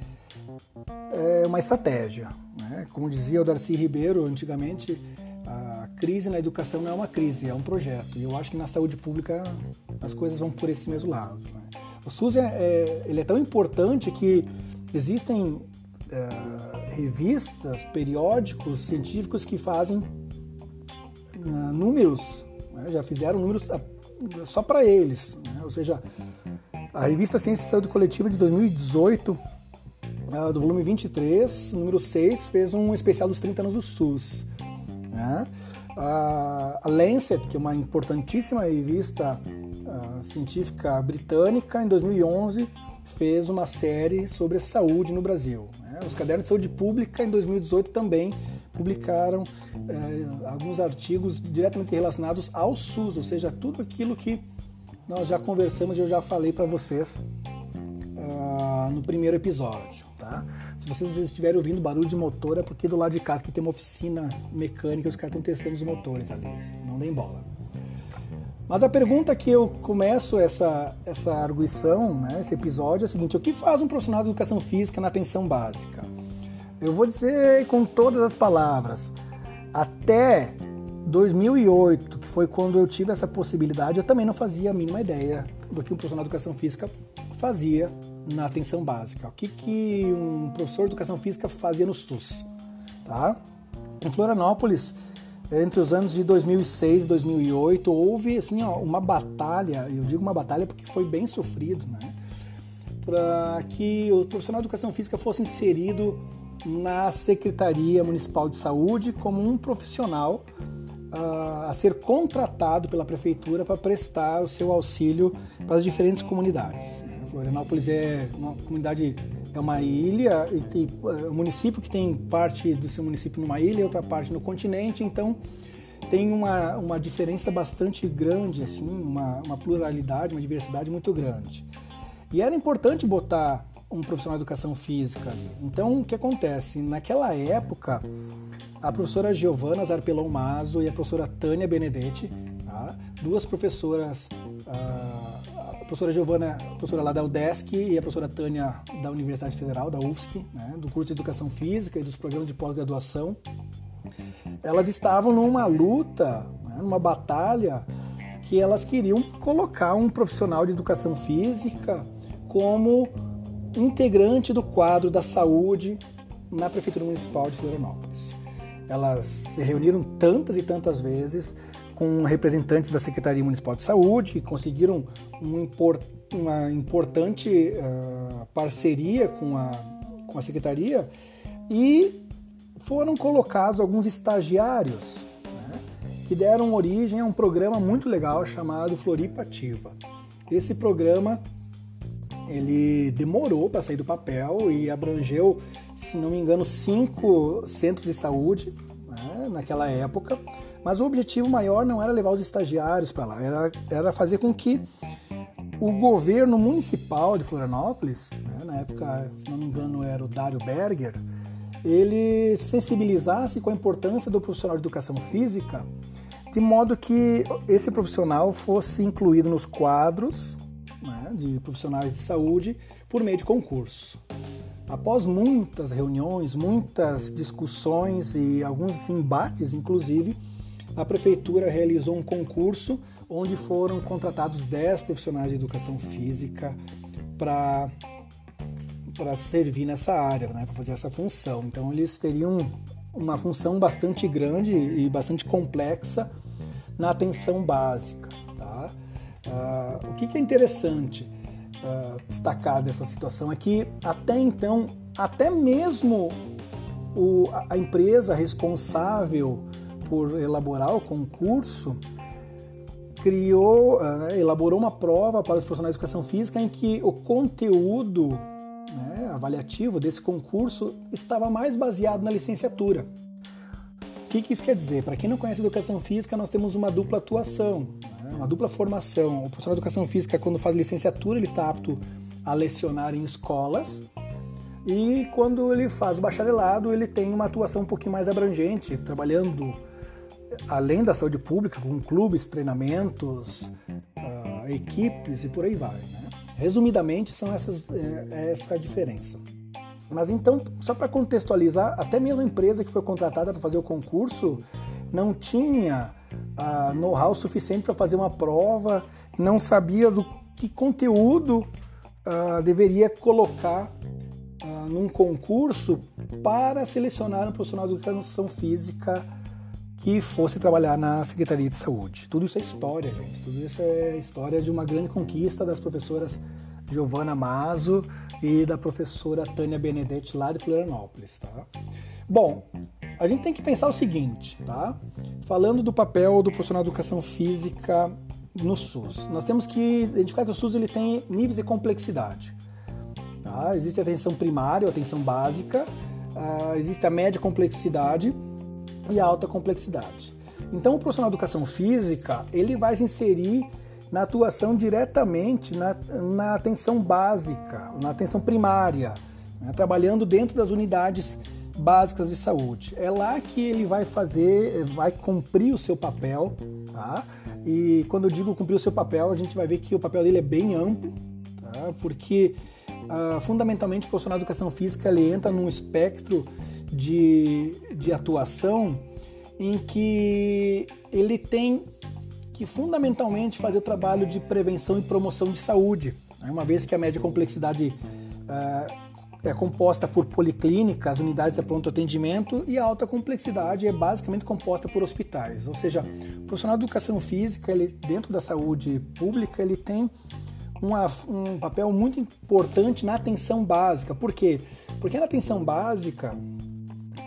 é 1.13 1.47
uma 1.47 1.59
estratégia. 1.59 2.29
Né? 2.61 2.87
Como 2.93 3.09
dizia 3.09 3.41
o 3.41 3.45
Darcy 3.45 3.75
Ribeiro 3.77 4.25
antigamente, 4.27 5.01
a 5.47 5.89
crise 5.97 6.29
na 6.29 6.39
educação 6.39 6.83
não 6.83 6.91
é 6.91 6.95
uma 6.95 7.09
crise, 7.09 7.49
é 7.49 7.55
um 7.55 7.63
projeto. 7.63 8.19
E 8.19 8.23
eu 8.23 8.37
acho 8.37 8.51
que 8.51 8.57
na 8.57 8.67
saúde 8.67 8.97
pública 8.97 9.43
as 10.01 10.15
coisas 10.15 10.39
vão 10.39 10.51
por 10.51 10.69
esse 10.69 10.91
mesmo 10.91 11.11
lado. 11.11 11.39
Né? 11.55 11.81
O 12.05 12.11
SUS 12.11 12.37
é, 12.37 12.41
é, 12.41 13.05
ele 13.07 13.21
é 13.21 13.25
tão 13.25 13.39
importante 13.39 14.11
que 14.11 14.45
Existem 14.93 15.59
é, 16.11 16.95
revistas, 16.95 17.85
periódicos 17.93 18.81
científicos 18.81 19.45
que 19.45 19.57
fazem 19.57 19.99
uh, 19.99 21.73
números, 21.73 22.45
né? 22.75 22.91
já 22.91 23.03
fizeram 23.03 23.39
números 23.39 23.69
só 24.45 24.63
para 24.63 24.85
eles. 24.85 25.39
Né? 25.47 25.61
Ou 25.63 25.71
seja, 25.71 26.03
a 26.93 27.07
revista 27.07 27.39
Ciência 27.39 27.65
e 27.65 27.69
Saúde 27.69 27.87
Coletiva 27.87 28.29
de 28.29 28.37
2018, 28.37 29.31
uh, 29.31 30.53
do 30.53 30.61
volume 30.61 30.83
23, 30.83 31.73
número 31.75 32.01
6, 32.01 32.49
fez 32.49 32.75
um 32.75 32.93
especial 32.93 33.29
dos 33.29 33.39
30 33.39 33.63
anos 33.63 33.75
do 33.75 33.83
SUS. 33.83 34.45
Né? 35.13 35.47
A 35.97 36.81
Lancet, 36.87 37.47
que 37.49 37.57
é 37.57 37.61
uma 37.61 37.75
importantíssima 37.75 38.63
revista 38.63 39.41
uh, 39.47 40.25
científica 40.25 41.01
britânica, 41.03 41.83
em 41.83 41.89
2011 41.89 42.69
fez 43.17 43.49
uma 43.49 43.67
série 43.67 44.29
sobre 44.29 44.57
a 44.57 44.61
saúde 44.61 45.13
no 45.13 45.21
Brasil. 45.21 45.69
Né? 45.83 46.01
Os 46.07 46.15
Cadernos 46.15 46.45
de 46.45 46.49
Saúde 46.49 46.69
Pública, 46.69 47.23
em 47.25 47.31
2018, 47.31 47.91
também 47.91 48.33
publicaram 48.73 49.45
é, 49.89 50.49
alguns 50.49 50.81
artigos 50.81 51.41
diretamente 51.41 51.95
relacionados 51.95 52.49
ao 52.53 52.75
SUS, 52.75 53.17
ou 53.17 53.23
seja, 53.23 53.51
tudo 53.53 53.83
aquilo 53.83 54.17
que 54.17 54.41
nós 55.07 55.29
já 55.29 55.39
conversamos 55.39 55.99
e 55.99 56.01
eu 56.01 56.09
já 56.09 56.23
falei 56.23 56.53
para 56.53 56.65
vocês 56.65 57.19
uh, 58.17 58.91
no 58.91 59.03
primeiro 59.03 59.37
episódio. 59.37 60.10
Se 60.81 60.89
vocês 60.89 61.15
estiverem 61.19 61.59
ouvindo 61.59 61.79
barulho 61.79 62.09
de 62.09 62.17
motor, 62.17 62.57
é 62.57 62.63
porque 62.63 62.89
do 62.89 62.97
lado 62.97 63.13
de 63.13 63.21
casa 63.21 63.43
que 63.43 63.53
tem 63.53 63.61
uma 63.61 63.69
oficina 63.69 64.31
mecânica 64.51 65.09
e 65.09 65.11
os 65.11 65.15
caras 65.15 65.37
estão 65.37 65.43
testando 65.43 65.75
os 65.75 65.83
motores 65.83 66.31
ali. 66.31 66.49
Não 66.87 66.99
deem 66.99 67.13
bola. 67.13 67.45
Mas 68.67 68.83
a 68.83 68.89
pergunta 68.89 69.37
que 69.37 69.51
eu 69.51 69.69
começo 69.69 70.39
essa, 70.39 70.97
essa 71.05 71.35
arguição, 71.35 72.15
né, 72.15 72.39
esse 72.41 72.55
episódio, 72.55 73.05
é 73.05 73.07
o 73.07 73.09
seguinte: 73.09 73.37
o 73.37 73.41
que 73.41 73.53
faz 73.53 73.83
um 73.83 73.89
profissional 73.89 74.23
de 74.23 74.31
educação 74.31 74.59
física 74.59 75.01
na 75.01 75.09
atenção 75.09 75.47
básica? 75.47 76.03
Eu 76.81 76.95
vou 76.95 77.05
dizer 77.05 77.67
com 77.67 77.85
todas 77.85 78.23
as 78.23 78.35
palavras. 78.35 79.13
Até 79.75 80.55
2008, 81.07 82.19
que 82.19 82.27
foi 82.27 82.47
quando 82.47 82.79
eu 82.79 82.87
tive 82.87 83.13
essa 83.13 83.27
possibilidade, 83.29 83.99
eu 83.99 84.05
também 84.05 84.25
não 84.25 84.33
fazia 84.33 84.71
a 84.71 84.75
mínima 84.75 85.01
ideia 85.01 85.45
do 85.71 85.83
que 85.83 85.93
um 85.93 85.97
profissional 85.97 86.25
de 86.25 86.29
educação 86.29 86.55
física 86.55 86.89
fazia 87.35 87.91
na 88.33 88.47
atenção 88.47 88.85
básica. 88.85 89.29
O 89.29 89.33
que, 89.33 89.49
que 89.49 90.05
um 90.07 90.51
professor 90.51 90.83
de 90.83 90.93
educação 90.93 91.17
física 91.17 91.49
fazia 91.49 91.87
no 91.87 91.95
SUS? 91.95 92.45
Tá? 93.05 93.37
Em 94.05 94.11
Florianópolis, 94.11 94.95
entre 95.53 95.81
os 95.81 95.93
anos 95.93 96.15
de 96.15 96.23
2006 96.23 97.05
e 97.05 97.09
2008 97.09 97.93
houve 97.93 98.37
assim 98.37 98.63
ó, 98.63 98.77
uma 98.77 99.01
batalha, 99.01 99.89
eu 99.89 100.05
digo 100.05 100.23
uma 100.23 100.33
batalha 100.33 100.67
porque 100.67 100.87
foi 100.87 101.05
bem 101.05 101.27
sofrido, 101.27 101.85
né? 101.87 102.15
Para 103.05 103.63
que 103.69 104.11
o 104.13 104.25
profissional 104.27 104.61
de 104.61 104.67
educação 104.67 104.93
física 104.93 105.19
fosse 105.19 105.43
inserido 105.43 106.19
na 106.65 107.11
Secretaria 107.11 108.05
Municipal 108.05 108.49
de 108.49 108.59
Saúde 108.59 109.13
como 109.13 109.43
um 109.43 109.57
profissional 109.59 110.45
uh, 111.13 111.69
a 111.69 111.75
ser 111.75 111.95
contratado 111.95 112.89
pela 112.89 113.05
prefeitura 113.05 113.65
para 113.65 113.77
prestar 113.77 114.43
o 114.43 114.47
seu 114.47 114.71
auxílio 114.71 115.35
para 115.67 115.77
as 115.77 115.85
diferentes 115.85 116.23
comunidades. 116.23 117.05
Florianópolis 117.31 117.89
é 117.89 118.29
uma 118.35 118.55
comunidade 118.55 119.15
é 119.53 119.59
uma 119.59 119.81
ilha, 119.81 120.49
e 120.53 120.61
tem, 120.61 120.89
é 121.05 121.29
um 121.29 121.35
município 121.35 121.81
que 121.81 121.91
tem 121.91 122.15
parte 122.15 122.75
do 122.75 122.89
seu 122.89 123.03
município 123.03 123.41
numa 123.41 123.61
ilha 123.61 123.81
e 123.81 123.83
outra 123.83 124.03
parte 124.03 124.33
no 124.33 124.41
continente, 124.41 125.03
então 125.03 125.37
tem 126.09 126.33
uma, 126.33 126.77
uma 126.77 127.01
diferença 127.01 127.51
bastante 127.51 128.07
grande, 128.07 128.63
assim, 128.63 128.87
uma, 128.87 129.43
uma 129.45 129.57
pluralidade, 129.57 130.35
uma 130.35 130.41
diversidade 130.41 130.91
muito 130.91 131.13
grande. 131.13 131.65
E 132.33 132.41
era 132.43 132.55
importante 132.55 133.07
botar 133.07 133.67
um 133.91 134.01
profissional 134.01 134.39
de 134.39 134.43
educação 134.43 134.75
física 134.75 135.31
ali. 135.31 135.51
Então, 135.63 136.01
o 136.01 136.05
que 136.05 136.15
acontece? 136.15 136.81
Naquela 136.81 137.35
época, 137.35 138.01
a 138.81 138.93
professora 138.93 139.35
Giovana 139.35 139.85
Zarpelão 139.85 140.29
Mazo 140.29 140.81
e 140.83 140.89
a 140.89 140.93
professora 140.93 141.27
Tânia 141.27 141.67
Benedetti, 141.67 142.31
tá? 142.65 142.97
duas 143.21 143.45
professoras 143.45 144.29
ah, 144.67 145.30
professora 145.91 146.13
Giovana, 146.13 146.57
professora 146.79 147.03
lá 147.03 147.13
da 147.13 147.21
UDESC, 147.25 147.75
e 147.75 147.99
a 147.99 148.01
professora 148.01 148.29
Tânia 148.29 148.77
da 149.03 149.11
Universidade 149.11 149.57
Federal, 149.57 149.91
da 149.91 149.99
UFSC, 149.99 150.47
né, 150.55 150.75
do 150.79 150.89
curso 150.89 151.09
de 151.09 151.15
Educação 151.15 151.51
Física 151.51 151.99
e 151.99 152.05
dos 152.05 152.15
programas 152.15 152.47
de 152.47 152.55
pós-graduação. 152.55 153.37
Elas 154.63 154.87
estavam 154.87 155.33
numa 155.35 155.67
luta, 155.67 156.47
né, 156.63 156.77
numa 156.79 157.01
batalha, 157.01 157.85
que 158.43 158.61
elas 158.61 158.85
queriam 158.85 159.21
colocar 159.41 159.95
um 159.95 160.09
profissional 160.09 160.65
de 160.65 160.71
educação 160.71 161.17
física 161.17 162.07
como 162.47 163.09
integrante 163.77 164.53
do 164.53 164.63
quadro 164.63 165.11
da 165.11 165.25
saúde 165.25 165.99
na 166.53 166.71
Prefeitura 166.71 167.05
Municipal 167.05 167.51
de 167.51 167.57
Florianópolis. 167.57 168.33
Elas 168.89 169.27
se 169.27 169.61
reuniram 169.61 170.05
tantas 170.05 170.57
e 170.57 170.63
tantas 170.63 171.01
vezes, 171.01 171.57
com 172.01 172.25
representantes 172.25 172.91
da 172.91 172.99
Secretaria 172.99 173.45
Municipal 173.45 173.77
de 173.77 173.83
Saúde, 173.83 174.41
conseguiram 174.41 175.05
um 175.43 175.65
import, 175.65 176.01
uma 176.33 176.73
importante 176.73 177.75
uh, 177.75 178.47
parceria 178.55 179.29
com 179.29 179.55
a, 179.55 179.79
com 180.27 180.39
a 180.39 180.41
Secretaria 180.41 181.07
e 181.69 182.27
foram 182.79 183.15
colocados 183.15 183.81
alguns 183.81 184.07
estagiários 184.07 185.27
né, 185.45 185.79
que 186.27 186.35
deram 186.35 186.73
origem 186.73 187.21
a 187.21 187.25
um 187.27 187.33
programa 187.33 187.79
muito 187.79 188.09
legal 188.09 188.47
chamado 188.47 188.97
Floripa 188.97 189.43
Ativa. 189.43 189.93
Esse 190.51 190.77
programa 190.77 191.39
ele 192.49 193.11
demorou 193.11 193.69
para 193.69 193.83
sair 193.83 193.97
do 193.97 194.07
papel 194.07 194.73
e 194.73 194.89
abrangeu, 194.89 195.61
se 195.95 196.17
não 196.17 196.31
me 196.31 196.39
engano, 196.39 196.65
cinco 196.65 197.63
centros 197.69 198.07
de 198.07 198.15
saúde 198.15 198.73
né, 199.07 199.49
naquela 199.51 199.87
época. 199.91 200.39
Mas 200.85 201.01
o 201.01 201.07
objetivo 201.07 201.49
maior 201.49 201.85
não 201.85 202.03
era 202.03 202.13
levar 202.13 202.31
os 202.31 202.41
estagiários 202.41 203.13
para 203.13 203.27
lá, 203.27 203.43
era, 203.43 203.73
era 203.91 204.13
fazer 204.13 204.39
com 204.39 204.53
que 204.53 204.81
o 205.79 205.93
governo 205.93 206.59
municipal 206.59 207.39
de 207.39 207.45
Florianópolis, 207.45 208.31
né, 208.33 208.65
na 208.65 208.77
época, 208.81 209.31
se 209.39 209.51
não 209.51 209.57
me 209.57 209.65
engano, 209.65 210.03
era 210.03 210.25
o 210.25 210.29
Dário 210.29 210.59
Berger, 210.59 211.15
ele 211.85 212.57
se 212.57 212.65
sensibilizasse 212.65 213.61
com 213.61 213.71
a 213.71 213.73
importância 213.73 214.31
do 214.31 214.41
profissional 214.41 214.77
de 214.77 214.83
educação 214.83 215.17
física, 215.17 215.85
de 216.53 216.61
modo 216.61 216.97
que 216.97 217.45
esse 217.69 217.91
profissional 217.91 218.53
fosse 218.53 219.03
incluído 219.03 219.49
nos 219.49 219.65
quadros 219.65 220.57
né, 221.03 221.33
de 221.35 221.61
profissionais 221.61 222.13
de 222.13 222.19
saúde 222.19 222.77
por 223.09 223.23
meio 223.23 223.39
de 223.39 223.45
concurso. 223.45 224.19
Após 224.89 225.25
muitas 225.25 225.93
reuniões, 225.93 226.55
muitas 226.55 227.35
discussões 227.35 228.35
e 228.35 228.63
alguns 228.65 229.09
embates, 229.09 229.73
inclusive, 229.73 230.37
a 231.01 231.05
prefeitura 231.05 231.71
realizou 231.71 232.17
um 232.17 232.23
concurso 232.23 233.01
onde 233.29 233.57
foram 233.57 234.01
contratados 234.01 234.65
10 234.65 235.03
profissionais 235.03 235.49
de 235.49 235.55
educação 235.55 235.99
física 235.99 236.75
para 237.39 237.89
para 239.17 239.37
servir 239.37 239.85
nessa 239.85 240.15
área, 240.15 240.49
né, 240.49 240.65
para 240.65 240.75
fazer 240.75 240.93
essa 240.93 241.11
função. 241.11 241.63
Então 241.65 241.93
eles 241.93 242.17
teriam 242.17 242.59
uma 243.13 243.37
função 243.37 243.79
bastante 243.79 244.27
grande 244.27 244.73
e 244.73 245.11
bastante 245.11 245.45
complexa 245.45 246.31
na 246.99 247.11
atenção 247.11 247.63
básica. 247.63 248.31
Tá? 248.57 248.91
Uh, 249.47 250.11
o 250.11 250.15
que, 250.15 250.27
que, 250.27 250.39
é 250.39 250.41
interessante 250.41 251.25
uh, 251.83 252.19
destacar 252.29 252.83
dessa 252.83 253.05
situação 253.05 253.53
é 253.53 253.57
que 253.57 253.87
até 254.03 254.39
então, 254.39 254.87
até 255.19 255.51
mesmo 255.51 256.31
o, 257.15 257.47
a 257.69 257.77
empresa 257.77 258.35
responsável 258.35 259.65
por 260.11 260.39
elaborar 260.39 260.95
o 260.95 261.01
concurso 261.01 261.97
criou, 263.23 263.99
uh, 263.99 264.31
elaborou 264.35 264.79
uma 264.79 264.91
prova 264.91 265.43
para 265.43 265.57
os 265.57 265.65
profissionais 265.65 265.95
de 265.95 265.99
educação 265.99 266.25
física 266.25 266.61
em 266.61 266.69
que 266.69 267.01
o 267.03 267.13
conteúdo 267.13 268.29
né, 268.29 269.31
avaliativo 269.33 270.01
desse 270.01 270.21
concurso 270.21 270.99
estava 271.13 271.49
mais 271.49 271.77
baseado 271.77 272.23
na 272.23 272.31
licenciatura. 272.31 273.07
O 274.25 274.29
que, 274.31 274.43
que 274.43 274.53
isso 274.53 274.65
quer 274.65 274.75
dizer? 274.77 275.03
Para 275.03 275.17
quem 275.17 275.29
não 275.29 275.37
conhece 275.37 275.61
educação 275.61 276.01
física, 276.01 276.37
nós 276.37 276.51
temos 276.51 276.75
uma 276.75 276.91
dupla 276.91 277.19
atuação, 277.19 277.87
né, 278.23 278.31
uma 278.35 278.47
dupla 278.47 278.69
formação. 278.69 279.45
O 279.45 279.51
profissional 279.51 279.75
de 279.75 279.81
educação 279.81 280.07
física, 280.07 280.39
quando 280.39 280.59
faz 280.59 280.75
licenciatura, 280.75 281.39
ele 281.39 281.47
está 281.47 281.69
apto 281.69 281.99
a 282.45 282.55
lecionar 282.55 283.15
em 283.15 283.23
escolas. 283.23 284.03
E 284.87 285.29
quando 285.35 285.73
ele 285.73 285.89
faz 285.89 286.19
o 286.19 286.23
bacharelado, 286.23 286.93
ele 286.93 287.07
tem 287.07 287.33
uma 287.33 287.45
atuação 287.45 287.83
um 287.83 287.85
pouquinho 287.85 288.13
mais 288.13 288.29
abrangente, 288.29 288.97
trabalhando 288.97 289.75
além 290.69 291.05
da 291.05 291.15
saúde 291.15 291.39
pública, 291.39 291.81
com 291.81 292.01
clubes, 292.01 292.47
treinamentos, 292.47 293.63
uh, 294.17 294.69
equipes 294.69 295.45
e 295.45 295.49
por 295.49 295.65
aí 295.65 295.75
vai. 295.75 295.97
Né? 295.97 296.29
Resumidamente, 296.57 297.35
são 297.35 297.53
essas, 297.53 297.85
é, 297.91 298.27
é 298.31 298.53
essa 298.53 298.75
a 298.75 298.79
diferença. 298.79 299.39
Mas 300.11 300.29
então, 300.29 300.61
só 300.81 300.93
para 300.95 301.09
contextualizar, 301.09 301.95
até 301.99 302.19
mesmo 302.19 302.41
a 302.41 302.45
empresa 302.45 302.85
que 302.85 302.91
foi 302.91 303.03
contratada 303.03 303.53
para 303.53 303.63
fazer 303.63 303.79
o 303.79 303.83
concurso 303.83 304.59
não 305.13 305.33
tinha 305.33 306.13
uh, 306.59 306.95
know-how 306.95 307.35
suficiente 307.35 307.85
para 307.85 307.95
fazer 307.95 308.17
uma 308.17 308.31
prova, 308.31 309.05
não 309.39 309.59
sabia 309.59 310.11
do 310.11 310.25
que 310.57 310.69
conteúdo 310.69 311.61
uh, 311.61 312.63
deveria 312.63 313.09
colocar 313.09 313.91
uh, 314.63 314.91
num 314.91 315.09
concurso 315.09 316.01
para 316.43 316.85
selecionar 316.85 317.49
um 317.49 317.53
profissional 317.53 317.87
de 317.87 317.95
educação 317.95 318.49
física 318.49 319.25
que 320.01 320.21
fosse 320.21 320.59
trabalhar 320.59 320.97
na 320.97 321.25
Secretaria 321.25 321.69
de 321.69 321.77
Saúde. 321.77 322.27
Tudo 322.29 322.47
isso 322.47 322.57
é 322.57 322.61
história, 322.61 323.13
gente. 323.13 323.45
Tudo 323.45 323.65
isso 323.65 323.83
é 323.83 324.17
história 324.17 324.61
de 324.61 324.71
uma 324.71 324.85
grande 324.85 325.11
conquista 325.11 325.65
das 325.65 325.79
professoras 325.79 326.39
Giovana 326.91 327.35
Mazo 327.35 328.03
e 328.43 328.65
da 328.65 328.79
professora 328.79 329.45
Tânia 329.45 329.79
Benedetti 329.79 330.37
lá 330.37 330.53
de 330.53 330.59
Florianópolis, 330.59 331.39
tá? 331.39 331.67
Bom, 332.29 332.67
a 333.19 333.29
gente 333.29 333.43
tem 333.43 333.53
que 333.53 333.63
pensar 333.63 333.89
o 333.89 333.93
seguinte, 333.93 334.57
tá? 334.65 334.99
Falando 335.43 335.83
do 335.83 335.93
papel 335.93 336.43
do 336.43 336.51
profissional 336.51 336.83
de 336.83 336.89
educação 336.89 337.21
física 337.21 338.11
no 338.61 338.75
SUS, 338.75 339.29
nós 339.29 339.45
temos 339.45 339.67
que 339.67 340.05
identificar 340.05 340.45
que 340.47 340.51
o 340.51 340.55
SUS 340.55 340.75
ele 340.75 340.89
tem 340.89 341.23
níveis 341.29 341.57
de 341.57 341.63
complexidade. 341.63 342.55
Tá? 343.43 343.77
Existe 343.77 344.01
a 344.01 344.03
atenção 344.03 344.35
primária, 344.35 344.89
a 344.89 344.91
atenção 344.91 345.21
básica, 345.21 345.85
uh, 345.85 346.75
existe 346.77 347.07
a 347.07 347.11
média 347.11 347.41
complexidade 347.41 348.35
e 349.11 349.21
alta 349.21 349.47
complexidade. 349.47 350.33
Então, 350.73 350.95
o 350.95 350.99
profissional 350.99 351.31
de 351.31 351.37
educação 351.37 351.67
física 351.67 352.45
ele 352.53 352.77
vai 352.77 352.97
se 352.97 353.03
inserir 353.03 353.69
na 354.11 354.23
atuação 354.23 354.75
diretamente 354.75 355.77
na, 355.77 355.97
na 356.23 356.55
atenção 356.55 357.01
básica, 357.01 357.93
na 358.01 358.11
atenção 358.11 358.41
primária, 358.41 359.15
né? 359.61 359.73
trabalhando 359.73 360.27
dentro 360.27 360.57
das 360.57 360.71
unidades 360.71 361.39
básicas 361.79 362.29
de 362.29 362.37
saúde. 362.37 362.95
É 362.97 363.11
lá 363.11 363.41
que 363.41 363.61
ele 363.61 363.85
vai 363.85 364.05
fazer, 364.05 364.85
vai 364.95 365.11
cumprir 365.11 365.73
o 365.73 365.79
seu 365.79 365.97
papel, 365.97 366.55
tá? 366.93 367.25
E 367.65 368.05
quando 368.09 368.25
eu 368.25 368.31
digo 368.31 368.55
cumprir 368.55 368.75
o 368.75 368.79
seu 368.79 368.93
papel, 368.93 369.31
a 369.31 369.35
gente 369.35 369.55
vai 369.55 369.67
ver 369.67 369.79
que 369.79 369.95
o 369.95 369.99
papel 369.99 370.25
dele 370.25 370.39
é 370.39 370.43
bem 370.43 370.75
amplo, 370.75 371.13
tá? 371.63 371.93
Porque 372.01 372.55
uh, 372.89 373.41
fundamentalmente 373.41 374.07
o 374.07 374.11
profissional 374.11 374.39
de 374.39 374.45
educação 374.45 374.71
física 374.71 375.09
ele 375.09 375.31
entra 375.31 375.51
num 375.51 375.69
espectro 375.69 376.45
de, 376.93 377.73
de 377.95 378.13
atuação 378.13 378.99
em 379.59 379.79
que 379.79 380.87
ele 381.13 381.39
tem 381.39 381.85
que 382.53 382.67
fundamentalmente 382.67 383.59
fazer 383.59 383.79
o 383.79 383.81
trabalho 383.81 384.27
de 384.27 384.41
prevenção 384.41 384.99
e 384.99 385.03
promoção 385.03 385.51
de 385.51 385.59
saúde, 385.59 386.15
né? 386.41 386.51
uma 386.51 386.65
vez 386.65 386.85
que 386.85 386.95
a 386.95 386.99
média 386.99 387.21
complexidade 387.21 387.89
uh, 387.89 389.01
é 389.43 389.55
composta 389.55 390.07
por 390.07 390.27
policlínicas, 390.27 391.21
unidades 391.21 391.57
de 391.57 391.63
pronto 391.63 391.89
atendimento, 391.89 392.63
e 392.67 392.79
a 392.79 392.85
alta 392.85 393.07
complexidade 393.07 393.87
é 393.87 393.93
basicamente 393.93 394.45
composta 394.45 394.89
por 394.89 395.03
hospitais. 395.03 395.67
Ou 395.67 395.75
seja, 395.75 396.01
o 396.01 396.47
profissional 396.47 396.77
de 396.77 396.85
educação 396.85 397.19
física, 397.19 397.73
ele, 397.73 397.89
dentro 398.07 398.33
da 398.33 398.41
saúde 398.41 399.01
pública, 399.19 399.63
ele 399.63 399.77
tem 399.77 400.11
uma, 400.83 401.11
um 401.29 401.59
papel 401.59 401.91
muito 401.93 402.21
importante 402.21 403.05
na 403.05 403.15
atenção 403.15 403.65
básica. 403.65 404.15
Por 404.15 404.33
quê? 404.33 404.61
Porque 405.01 405.19
na 405.19 405.25
atenção 405.25 405.65
básica, 405.65 406.37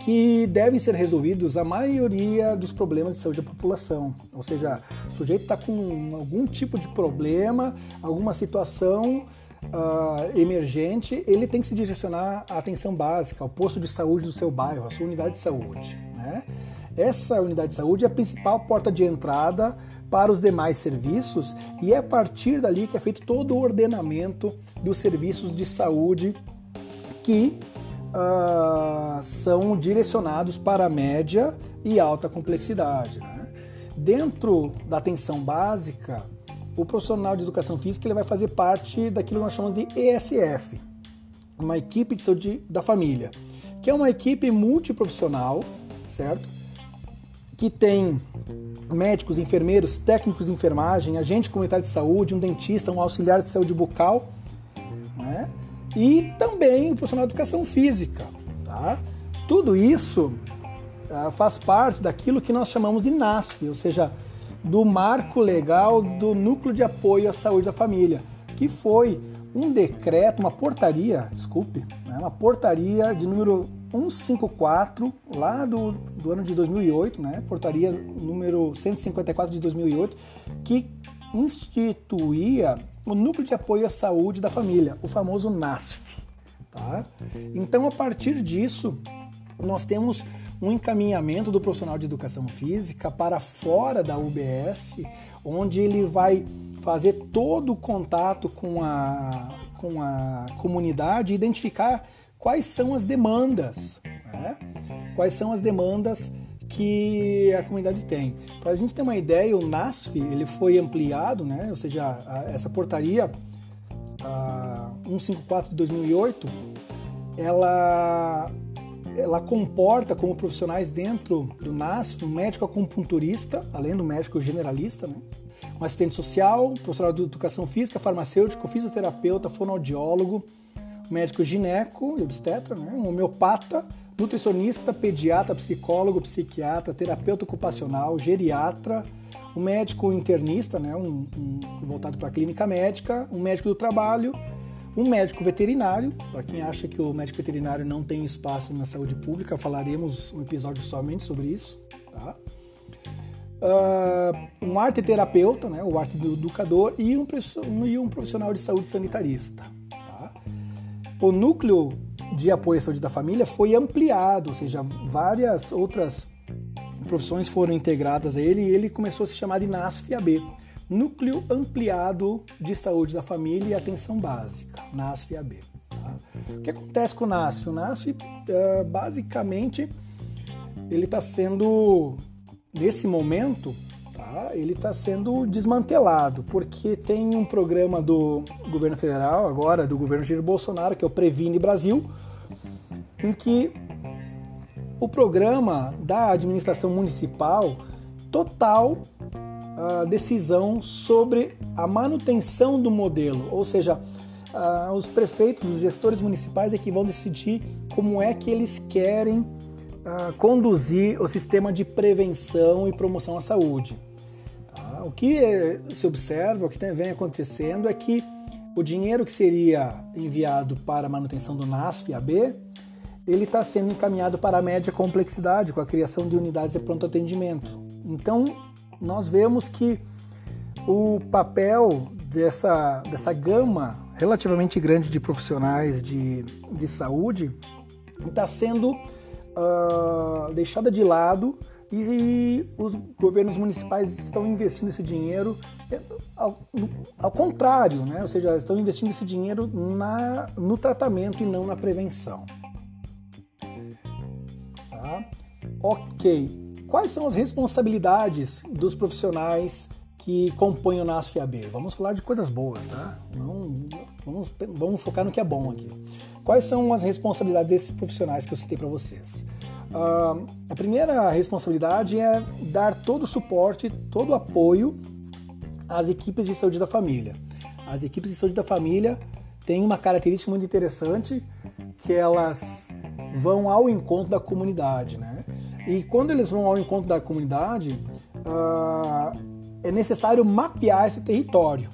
que 0.04 0.46
devem 0.48 0.78
ser 0.78 0.94
resolvidos 0.94 1.56
a 1.56 1.64
maioria 1.64 2.54
dos 2.54 2.70
problemas 2.70 3.14
de 3.14 3.20
saúde 3.20 3.40
da 3.40 3.48
população. 3.48 4.14
Ou 4.34 4.42
seja, 4.42 4.78
o 5.08 5.12
sujeito 5.12 5.42
está 5.42 5.56
com 5.56 6.10
algum 6.14 6.46
tipo 6.46 6.78
de 6.78 6.86
problema, 6.88 7.74
alguma 8.02 8.34
situação 8.34 9.24
uh, 9.64 10.38
emergente, 10.38 11.24
ele 11.26 11.46
tem 11.46 11.62
que 11.62 11.66
se 11.66 11.74
direcionar 11.74 12.44
à 12.50 12.58
atenção 12.58 12.94
básica, 12.94 13.42
ao 13.42 13.48
posto 13.48 13.80
de 13.80 13.88
saúde 13.88 14.26
do 14.26 14.32
seu 14.32 14.50
bairro, 14.50 14.86
à 14.86 14.90
sua 14.90 15.06
unidade 15.06 15.32
de 15.32 15.38
saúde. 15.38 15.98
Né? 16.14 16.42
Essa 16.96 17.40
unidade 17.40 17.68
de 17.68 17.74
saúde 17.74 18.04
é 18.04 18.06
a 18.06 18.10
principal 18.10 18.60
porta 18.60 18.92
de 18.92 19.04
entrada 19.04 19.74
para 20.10 20.30
os 20.30 20.38
demais 20.38 20.76
serviços 20.76 21.56
e 21.82 21.94
é 21.94 21.96
a 21.96 22.02
partir 22.02 22.60
dali 22.60 22.86
que 22.86 22.96
é 22.96 23.00
feito 23.00 23.22
todo 23.22 23.54
o 23.54 23.58
ordenamento 23.58 24.54
dos 24.82 24.98
serviços 24.98 25.56
de 25.56 25.64
saúde 25.64 26.36
que 27.22 27.58
uh, 28.14 29.22
são 29.22 29.76
direcionados 29.76 30.56
para 30.56 30.88
média 30.88 31.54
e 31.84 31.98
alta 31.98 32.28
complexidade. 32.28 33.18
Né? 33.18 33.46
Dentro 33.96 34.72
da 34.86 34.98
atenção 34.98 35.40
básica, 35.40 36.22
o 36.76 36.84
profissional 36.84 37.36
de 37.36 37.42
educação 37.42 37.78
física 37.78 38.06
ele 38.06 38.14
vai 38.14 38.24
fazer 38.24 38.48
parte 38.48 39.10
daquilo 39.10 39.40
que 39.40 39.44
nós 39.44 39.52
chamamos 39.52 39.74
de 39.74 39.86
ESF, 39.98 40.80
uma 41.58 41.76
equipe 41.76 42.14
de 42.16 42.22
saúde 42.22 42.62
da 42.68 42.82
família, 42.82 43.30
que 43.82 43.90
é 43.90 43.94
uma 43.94 44.08
equipe 44.08 44.50
multiprofissional, 44.50 45.60
certo? 46.08 46.48
Que 47.56 47.70
tem 47.70 48.20
médicos, 48.90 49.38
enfermeiros, 49.38 49.96
técnicos 49.96 50.46
de 50.46 50.52
enfermagem, 50.52 51.16
agente 51.18 51.48
comunitário 51.48 51.84
de 51.84 51.88
saúde, 51.88 52.34
um 52.34 52.38
dentista, 52.38 52.90
um 52.90 53.00
auxiliar 53.00 53.42
de 53.42 53.50
saúde 53.50 53.72
bucal? 53.72 54.28
E 55.96 56.32
também 56.38 56.92
o 56.92 56.94
profissional 56.94 57.26
de 57.26 57.32
educação 57.32 57.64
física. 57.64 58.26
Tá? 58.64 58.98
Tudo 59.46 59.76
isso 59.76 60.32
uh, 61.10 61.30
faz 61.32 61.58
parte 61.58 62.02
daquilo 62.02 62.40
que 62.40 62.52
nós 62.52 62.68
chamamos 62.68 63.02
de 63.02 63.10
NASF, 63.10 63.68
ou 63.68 63.74
seja, 63.74 64.12
do 64.62 64.84
marco 64.84 65.40
legal 65.40 66.02
do 66.02 66.34
Núcleo 66.34 66.74
de 66.74 66.82
Apoio 66.82 67.28
à 67.28 67.32
Saúde 67.32 67.66
da 67.66 67.72
Família, 67.72 68.20
que 68.56 68.68
foi 68.68 69.20
um 69.54 69.70
decreto, 69.70 70.40
uma 70.40 70.50
portaria, 70.50 71.28
desculpe, 71.30 71.84
né, 72.06 72.16
uma 72.18 72.30
portaria 72.30 73.14
de 73.14 73.26
número 73.26 73.68
154, 73.92 75.12
lá 75.36 75.64
do, 75.64 75.92
do 75.92 76.32
ano 76.32 76.42
de 76.42 76.54
2008, 76.54 77.22
né? 77.22 77.42
portaria 77.48 77.92
número 77.92 78.74
154 78.74 79.52
de 79.52 79.60
2008, 79.60 80.16
que 80.64 80.90
instituía 81.32 82.76
o 83.04 83.14
Núcleo 83.14 83.46
de 83.46 83.54
Apoio 83.54 83.86
à 83.86 83.90
Saúde 83.90 84.40
da 84.40 84.50
Família, 84.50 84.98
o 85.02 85.08
famoso 85.08 85.50
NASF. 85.50 86.00
Tá? 86.70 87.04
Então, 87.54 87.86
a 87.86 87.90
partir 87.90 88.42
disso, 88.42 88.98
nós 89.58 89.84
temos 89.84 90.24
um 90.60 90.72
encaminhamento 90.72 91.50
do 91.50 91.60
profissional 91.60 91.98
de 91.98 92.06
educação 92.06 92.48
física 92.48 93.10
para 93.10 93.38
fora 93.38 94.02
da 94.02 94.16
UBS, 94.16 95.02
onde 95.44 95.80
ele 95.80 96.04
vai 96.04 96.44
fazer 96.80 97.12
todo 97.32 97.72
o 97.72 97.76
contato 97.76 98.48
com 98.48 98.82
a, 98.82 99.54
com 99.78 100.02
a 100.02 100.46
comunidade 100.58 101.32
e 101.32 101.36
identificar 101.36 102.06
quais 102.38 102.66
são 102.66 102.94
as 102.94 103.04
demandas, 103.04 104.00
né? 104.32 104.56
quais 105.14 105.34
são 105.34 105.52
as 105.52 105.60
demandas 105.60 106.32
que 106.74 107.52
a 107.54 107.62
comunidade 107.62 108.04
tem. 108.04 108.34
Para 108.60 108.72
a 108.72 108.76
gente 108.76 108.94
ter 108.94 109.02
uma 109.02 109.16
ideia, 109.16 109.56
o 109.56 109.66
NASF 109.66 110.18
ele 110.18 110.44
foi 110.44 110.78
ampliado, 110.78 111.44
né? 111.44 111.68
ou 111.70 111.76
seja, 111.76 112.18
a, 112.26 112.44
essa 112.50 112.68
portaria 112.68 113.30
a 114.22 114.90
154 115.04 115.70
de 115.70 115.76
2008, 115.76 116.48
ela 117.36 118.50
ela 119.16 119.40
comporta 119.40 120.16
como 120.16 120.34
profissionais 120.34 120.90
dentro 120.90 121.48
do 121.62 121.72
NASF 121.72 122.24
um 122.24 122.28
médico 122.28 122.64
acupunturista, 122.64 123.64
além 123.72 123.94
do 123.94 124.02
médico 124.02 124.40
generalista, 124.40 125.06
né? 125.06 125.14
um 125.80 125.84
assistente 125.84 126.14
social, 126.14 126.74
profissional 126.82 127.12
de 127.12 127.22
educação 127.22 127.64
física, 127.64 128.00
farmacêutico, 128.00 128.66
fisioterapeuta, 128.66 129.48
fonoaudiólogo, 129.48 130.44
médico 131.08 131.44
gineco 131.44 132.16
e 132.18 132.22
obstetra, 132.22 132.74
né? 132.74 132.92
um 132.92 133.06
homeopata, 133.06 133.84
nutricionista, 134.18 134.92
pediatra, 134.92 135.54
psicólogo, 135.54 136.20
psiquiatra, 136.20 136.94
terapeuta 136.94 137.44
ocupacional, 137.44 138.18
geriatra, 138.18 139.02
um 139.56 139.62
médico 139.62 140.12
internista, 140.12 140.78
né? 140.78 140.94
um, 140.96 141.26
um 141.36 141.60
voltado 141.82 142.18
para 142.18 142.28
a 142.28 142.30
clínica 142.30 142.66
médica, 142.66 143.28
um 143.30 143.40
médico 143.40 143.68
do 143.68 143.74
trabalho, 143.74 144.32
um 144.96 145.08
médico 145.08 145.42
veterinário, 145.42 146.12
para 146.30 146.42
quem 146.42 146.62
acha 146.62 146.86
que 146.86 147.00
o 147.02 147.12
médico 147.12 147.38
veterinário 147.38 147.84
não 147.84 148.02
tem 148.02 148.24
espaço 148.24 148.72
na 148.72 148.86
saúde 148.86 149.14
pública, 149.16 149.58
falaremos 149.58 150.32
um 150.32 150.42
episódio 150.42 150.82
somente 150.82 151.24
sobre 151.24 151.46
isso, 151.46 151.80
tá? 152.12 152.36
Uh, 153.64 154.66
um 154.66 154.78
arte 154.78 155.00
terapeuta, 155.00 155.70
né, 155.70 155.82
o 155.82 155.98
arte 155.98 156.16
do 156.18 156.34
educador 156.34 156.94
e 156.98 157.16
um, 157.16 157.26
e 157.86 157.98
um 157.98 158.08
profissional 158.08 158.52
de 158.52 158.60
saúde 158.60 158.86
sanitarista. 158.86 159.62
Tá? 159.88 160.34
O 161.18 161.32
núcleo 161.32 161.92
de 162.36 162.50
apoio 162.50 162.78
à 162.78 162.82
saúde 162.82 163.00
da 163.00 163.10
família 163.10 163.46
foi 163.46 163.74
ampliado, 163.74 164.48
ou 164.48 164.54
seja, 164.54 164.82
várias 165.06 165.72
outras 165.72 166.26
profissões 167.04 167.48
foram 167.48 167.72
integradas 167.72 168.36
a 168.36 168.40
ele 168.40 168.62
e 168.62 168.68
ele 168.68 168.90
começou 168.90 169.24
a 169.24 169.26
se 169.26 169.34
chamar 169.34 169.60
de 169.60 169.66
NASF-AB, 169.66 170.42
Núcleo 170.88 171.44
Ampliado 171.50 172.42
de 172.60 172.74
Saúde 172.74 173.14
da 173.14 173.22
Família 173.22 173.68
e 173.68 173.74
Atenção 173.74 174.18
Básica, 174.18 174.82
NASF-AB. 174.92 175.60
Tá? 175.88 176.14
O 176.50 176.60
que 176.60 176.70
acontece 176.70 177.14
com 177.14 177.24
o 177.24 177.28
NASF? 177.28 177.68
O 177.68 177.72
NASF, 177.72 178.10
uh, 178.10 178.84
basicamente, 178.86 179.88
ele 180.90 181.04
está 181.04 181.20
sendo 181.20 182.16
nesse 182.72 183.06
momento, 183.06 183.74
ele 184.52 184.72
está 184.72 184.92
sendo 184.92 185.46
desmantelado, 185.46 186.42
porque 186.44 186.96
tem 186.96 187.34
um 187.34 187.44
programa 187.44 188.00
do 188.00 188.42
governo 188.70 188.96
federal, 188.96 189.48
agora 189.48 189.86
do 189.86 189.96
governo 189.96 190.24
Jair 190.24 190.42
Bolsonaro, 190.42 190.96
que 190.96 191.04
é 191.04 191.06
o 191.06 191.10
Previne 191.10 191.58
Brasil, 191.58 192.04
em 193.22 193.32
que 193.32 193.72
o 195.00 195.08
programa 195.08 195.94
da 196.00 196.30
administração 196.30 196.90
municipal 196.90 197.76
total 198.30 198.92
uh, 198.92 200.06
decisão 200.08 200.82
sobre 200.82 201.56
a 201.76 201.86
manutenção 201.86 202.80
do 202.80 202.90
modelo, 202.90 203.48
ou 203.50 203.64
seja, 203.64 204.00
uh, 204.52 204.92
os 204.92 205.06
prefeitos, 205.06 205.68
os 205.68 205.80
gestores 205.80 206.20
municipais 206.20 206.72
é 206.72 206.78
que 206.78 206.90
vão 206.90 207.04
decidir 207.04 207.62
como 207.94 208.20
é 208.22 208.32
que 208.34 208.50
eles 208.50 208.78
querem 208.88 209.46
conduzir 210.36 211.18
o 211.18 211.26
sistema 211.26 211.72
de 211.72 211.82
prevenção 211.82 212.86
e 212.86 212.92
promoção 212.92 213.38
à 213.38 213.40
saúde. 213.40 213.96
O 215.04 215.10
que 215.10 215.80
se 215.94 216.06
observa, 216.06 216.64
o 216.64 216.68
que 216.70 216.78
vem 216.92 217.10
acontecendo 217.10 217.86
é 217.90 217.92
que 217.92 218.24
o 218.74 218.82
dinheiro 218.82 219.22
que 219.26 219.32
seria 219.32 219.94
enviado 220.16 220.76
para 220.76 221.08
a 221.08 221.10
manutenção 221.10 221.54
do 221.54 221.66
NASF-AB, 221.66 222.56
ele 223.26 223.44
está 223.44 223.62
sendo 223.62 223.92
encaminhado 223.92 224.38
para 224.38 224.56
a 224.56 224.62
média 224.62 224.90
complexidade, 224.90 225.74
com 225.74 225.80
a 225.82 225.84
criação 225.84 226.26
de 226.26 226.38
unidades 226.38 226.72
de 226.72 226.78
pronto 226.80 227.04
atendimento. 227.04 227.78
Então, 228.02 228.46
nós 228.98 229.28
vemos 229.28 229.68
que 229.68 230.00
o 230.88 231.20
papel 231.30 232.08
dessa, 232.24 233.02
dessa 233.10 233.32
gama 233.34 233.98
relativamente 234.14 234.80
grande 234.80 235.10
de 235.10 235.20
profissionais 235.20 236.02
de, 236.02 236.44
de 236.44 236.88
saúde 236.88 237.54
está 238.26 238.46
sendo 238.46 238.92
uh, 238.92 240.50
deixada 240.54 240.90
de 240.90 241.04
lado 241.04 241.58
e, 242.02 242.74
os 242.76 242.94
governos 242.94 243.56
municipais 243.56 244.18
estão 244.18 244.46
investindo 244.46 244.88
esse 244.88 245.02
dinheiro 245.02 245.56
é, 245.90 246.00
ao, 246.34 246.58
ao, 247.18 247.30
contrário, 247.30 248.04
né? 248.04 248.20
ou 248.20 248.28
seja, 248.28 248.56
estão 248.56 248.78
investindo 248.78 249.10
esse 249.10 249.24
dinheiro 249.24 249.66
na, 249.66 250.48
no 250.56 250.76
tratamento 250.76 251.42
e 251.42 251.46
não 251.46 251.66
na 251.66 251.76
prevenção. 251.76 252.44
Tá? 254.90 255.24
Ok. 255.80 256.64
Quais 256.88 257.10
são 257.10 257.26
as 257.26 257.34
responsabilidades 257.34 258.62
dos 258.70 258.94
profissionais 258.94 259.88
que 260.18 260.50
compõem 260.52 261.00
o 261.00 261.04
NASF-AB? 261.04 261.66
Vamos 261.72 261.94
falar 261.94 262.12
de 262.12 262.22
coisas 262.22 262.48
boas, 262.48 262.86
tá? 262.86 263.18
Não, 263.36 263.86
vamos, 264.24 264.50
vamos 264.68 265.00
focar 265.00 265.24
no 265.24 265.30
que 265.30 265.40
é 265.40 265.44
bom 265.44 265.70
aqui. 265.70 265.88
Quais 266.44 266.64
são 266.64 266.92
as 266.92 267.02
responsabilidades 267.02 267.68
desses 267.68 267.90
profissionais 267.90 268.46
que 268.46 268.52
eu 268.52 268.58
citei 268.58 268.78
para 268.78 268.86
vocês? 268.86 269.44
A 269.94 270.74
primeira 270.74 271.30
responsabilidade 271.30 272.18
é 272.18 272.40
dar 272.72 272.94
todo 272.94 273.22
o 273.22 273.26
suporte, 273.26 273.88
todo 273.88 274.30
o 274.30 274.34
apoio 274.34 274.98
às 275.88 276.08
equipes 276.08 276.46
de 276.46 276.54
saúde 276.54 276.78
da 276.78 276.86
família. 276.86 277.34
As 277.86 278.02
equipes 278.02 278.30
de 278.30 278.36
saúde 278.36 278.54
da 278.56 278.64
família 278.64 279.18
têm 279.64 279.84
uma 279.84 279.96
característica 279.96 280.50
muito 280.50 280.64
interessante 280.64 281.44
que 281.98 282.12
elas 282.12 282.88
vão 283.36 283.68
ao 283.68 283.88
encontro 283.88 284.30
da 284.30 284.40
comunidade, 284.40 285.16
né? 285.16 285.44
E 285.86 286.02
quando 286.02 286.30
eles 286.30 286.50
vão 286.50 286.66
ao 286.66 286.76
encontro 286.78 287.08
da 287.08 287.20
comunidade, 287.20 287.98
uh, 288.36 289.38
é 289.82 289.92
necessário 289.92 290.44
mapear 290.44 291.06
esse 291.06 291.20
território. 291.20 291.88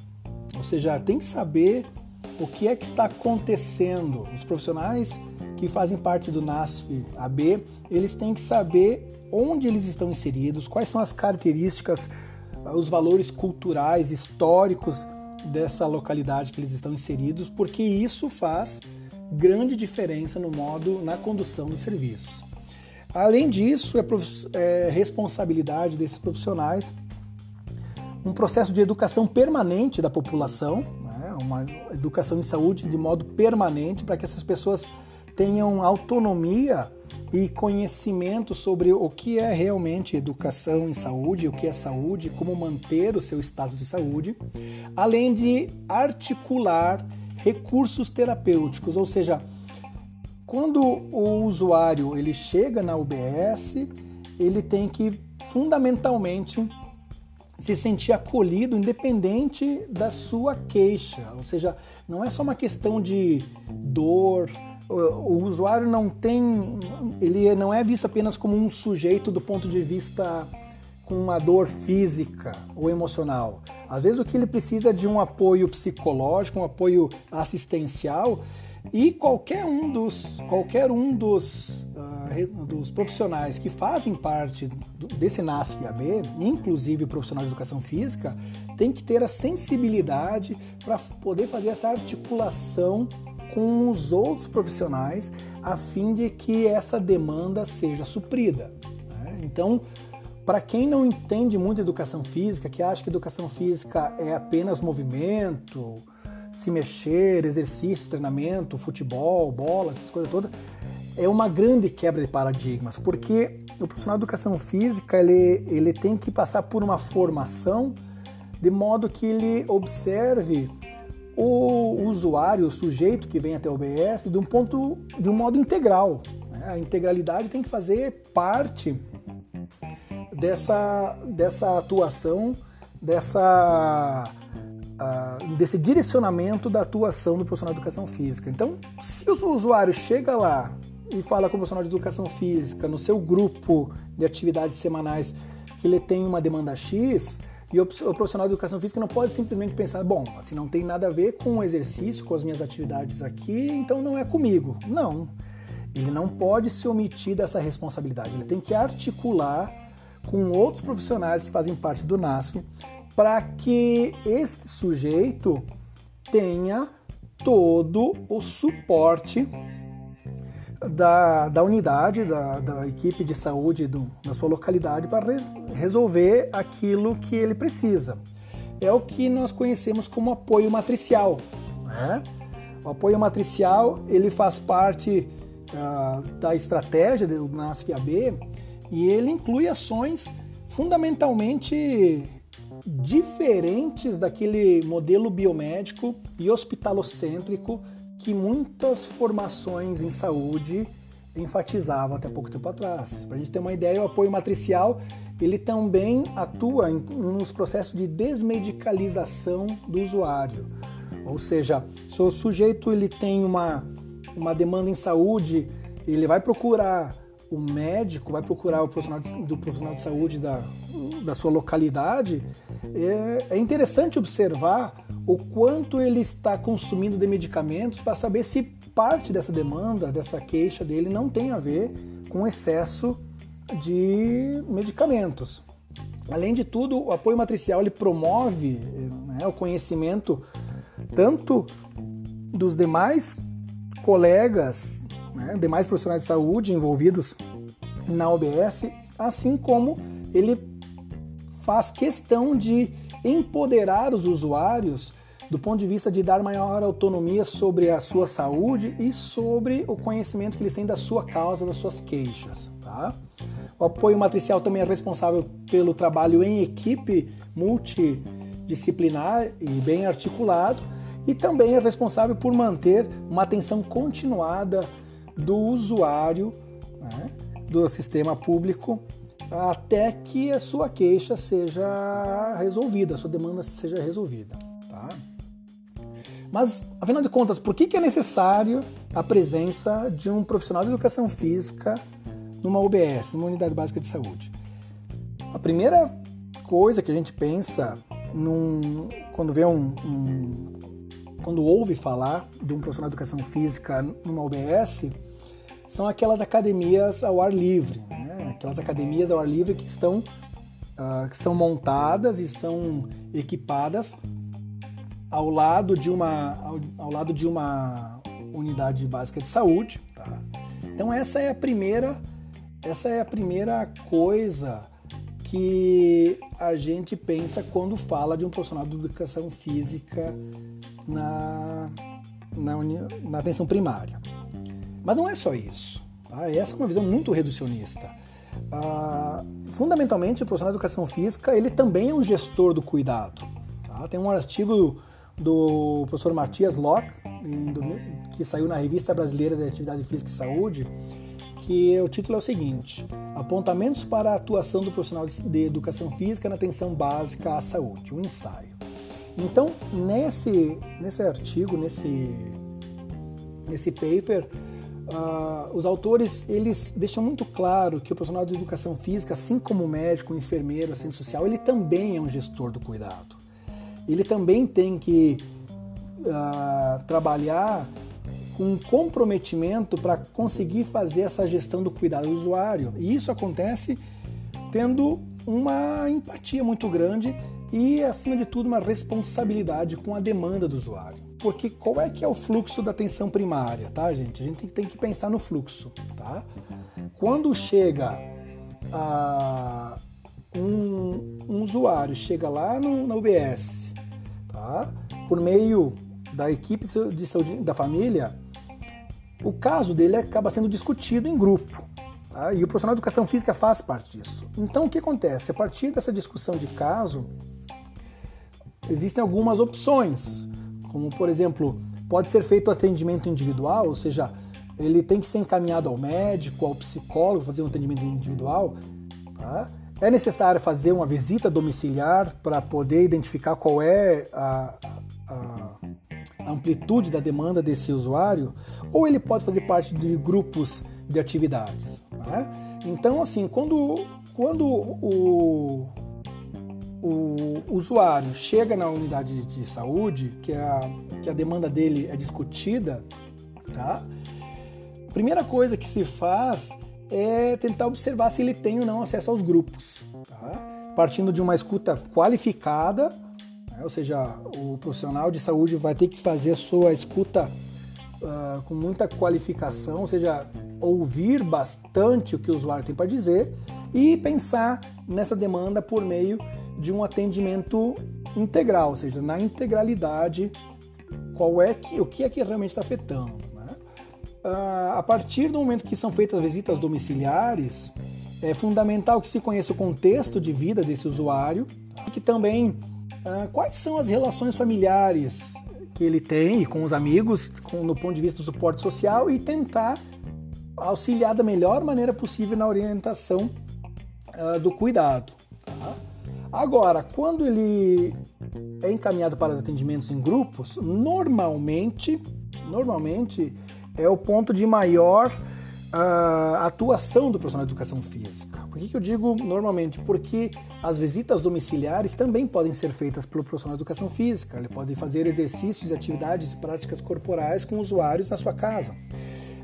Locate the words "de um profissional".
290.11-290.85, 302.61-303.09, 328.37-328.87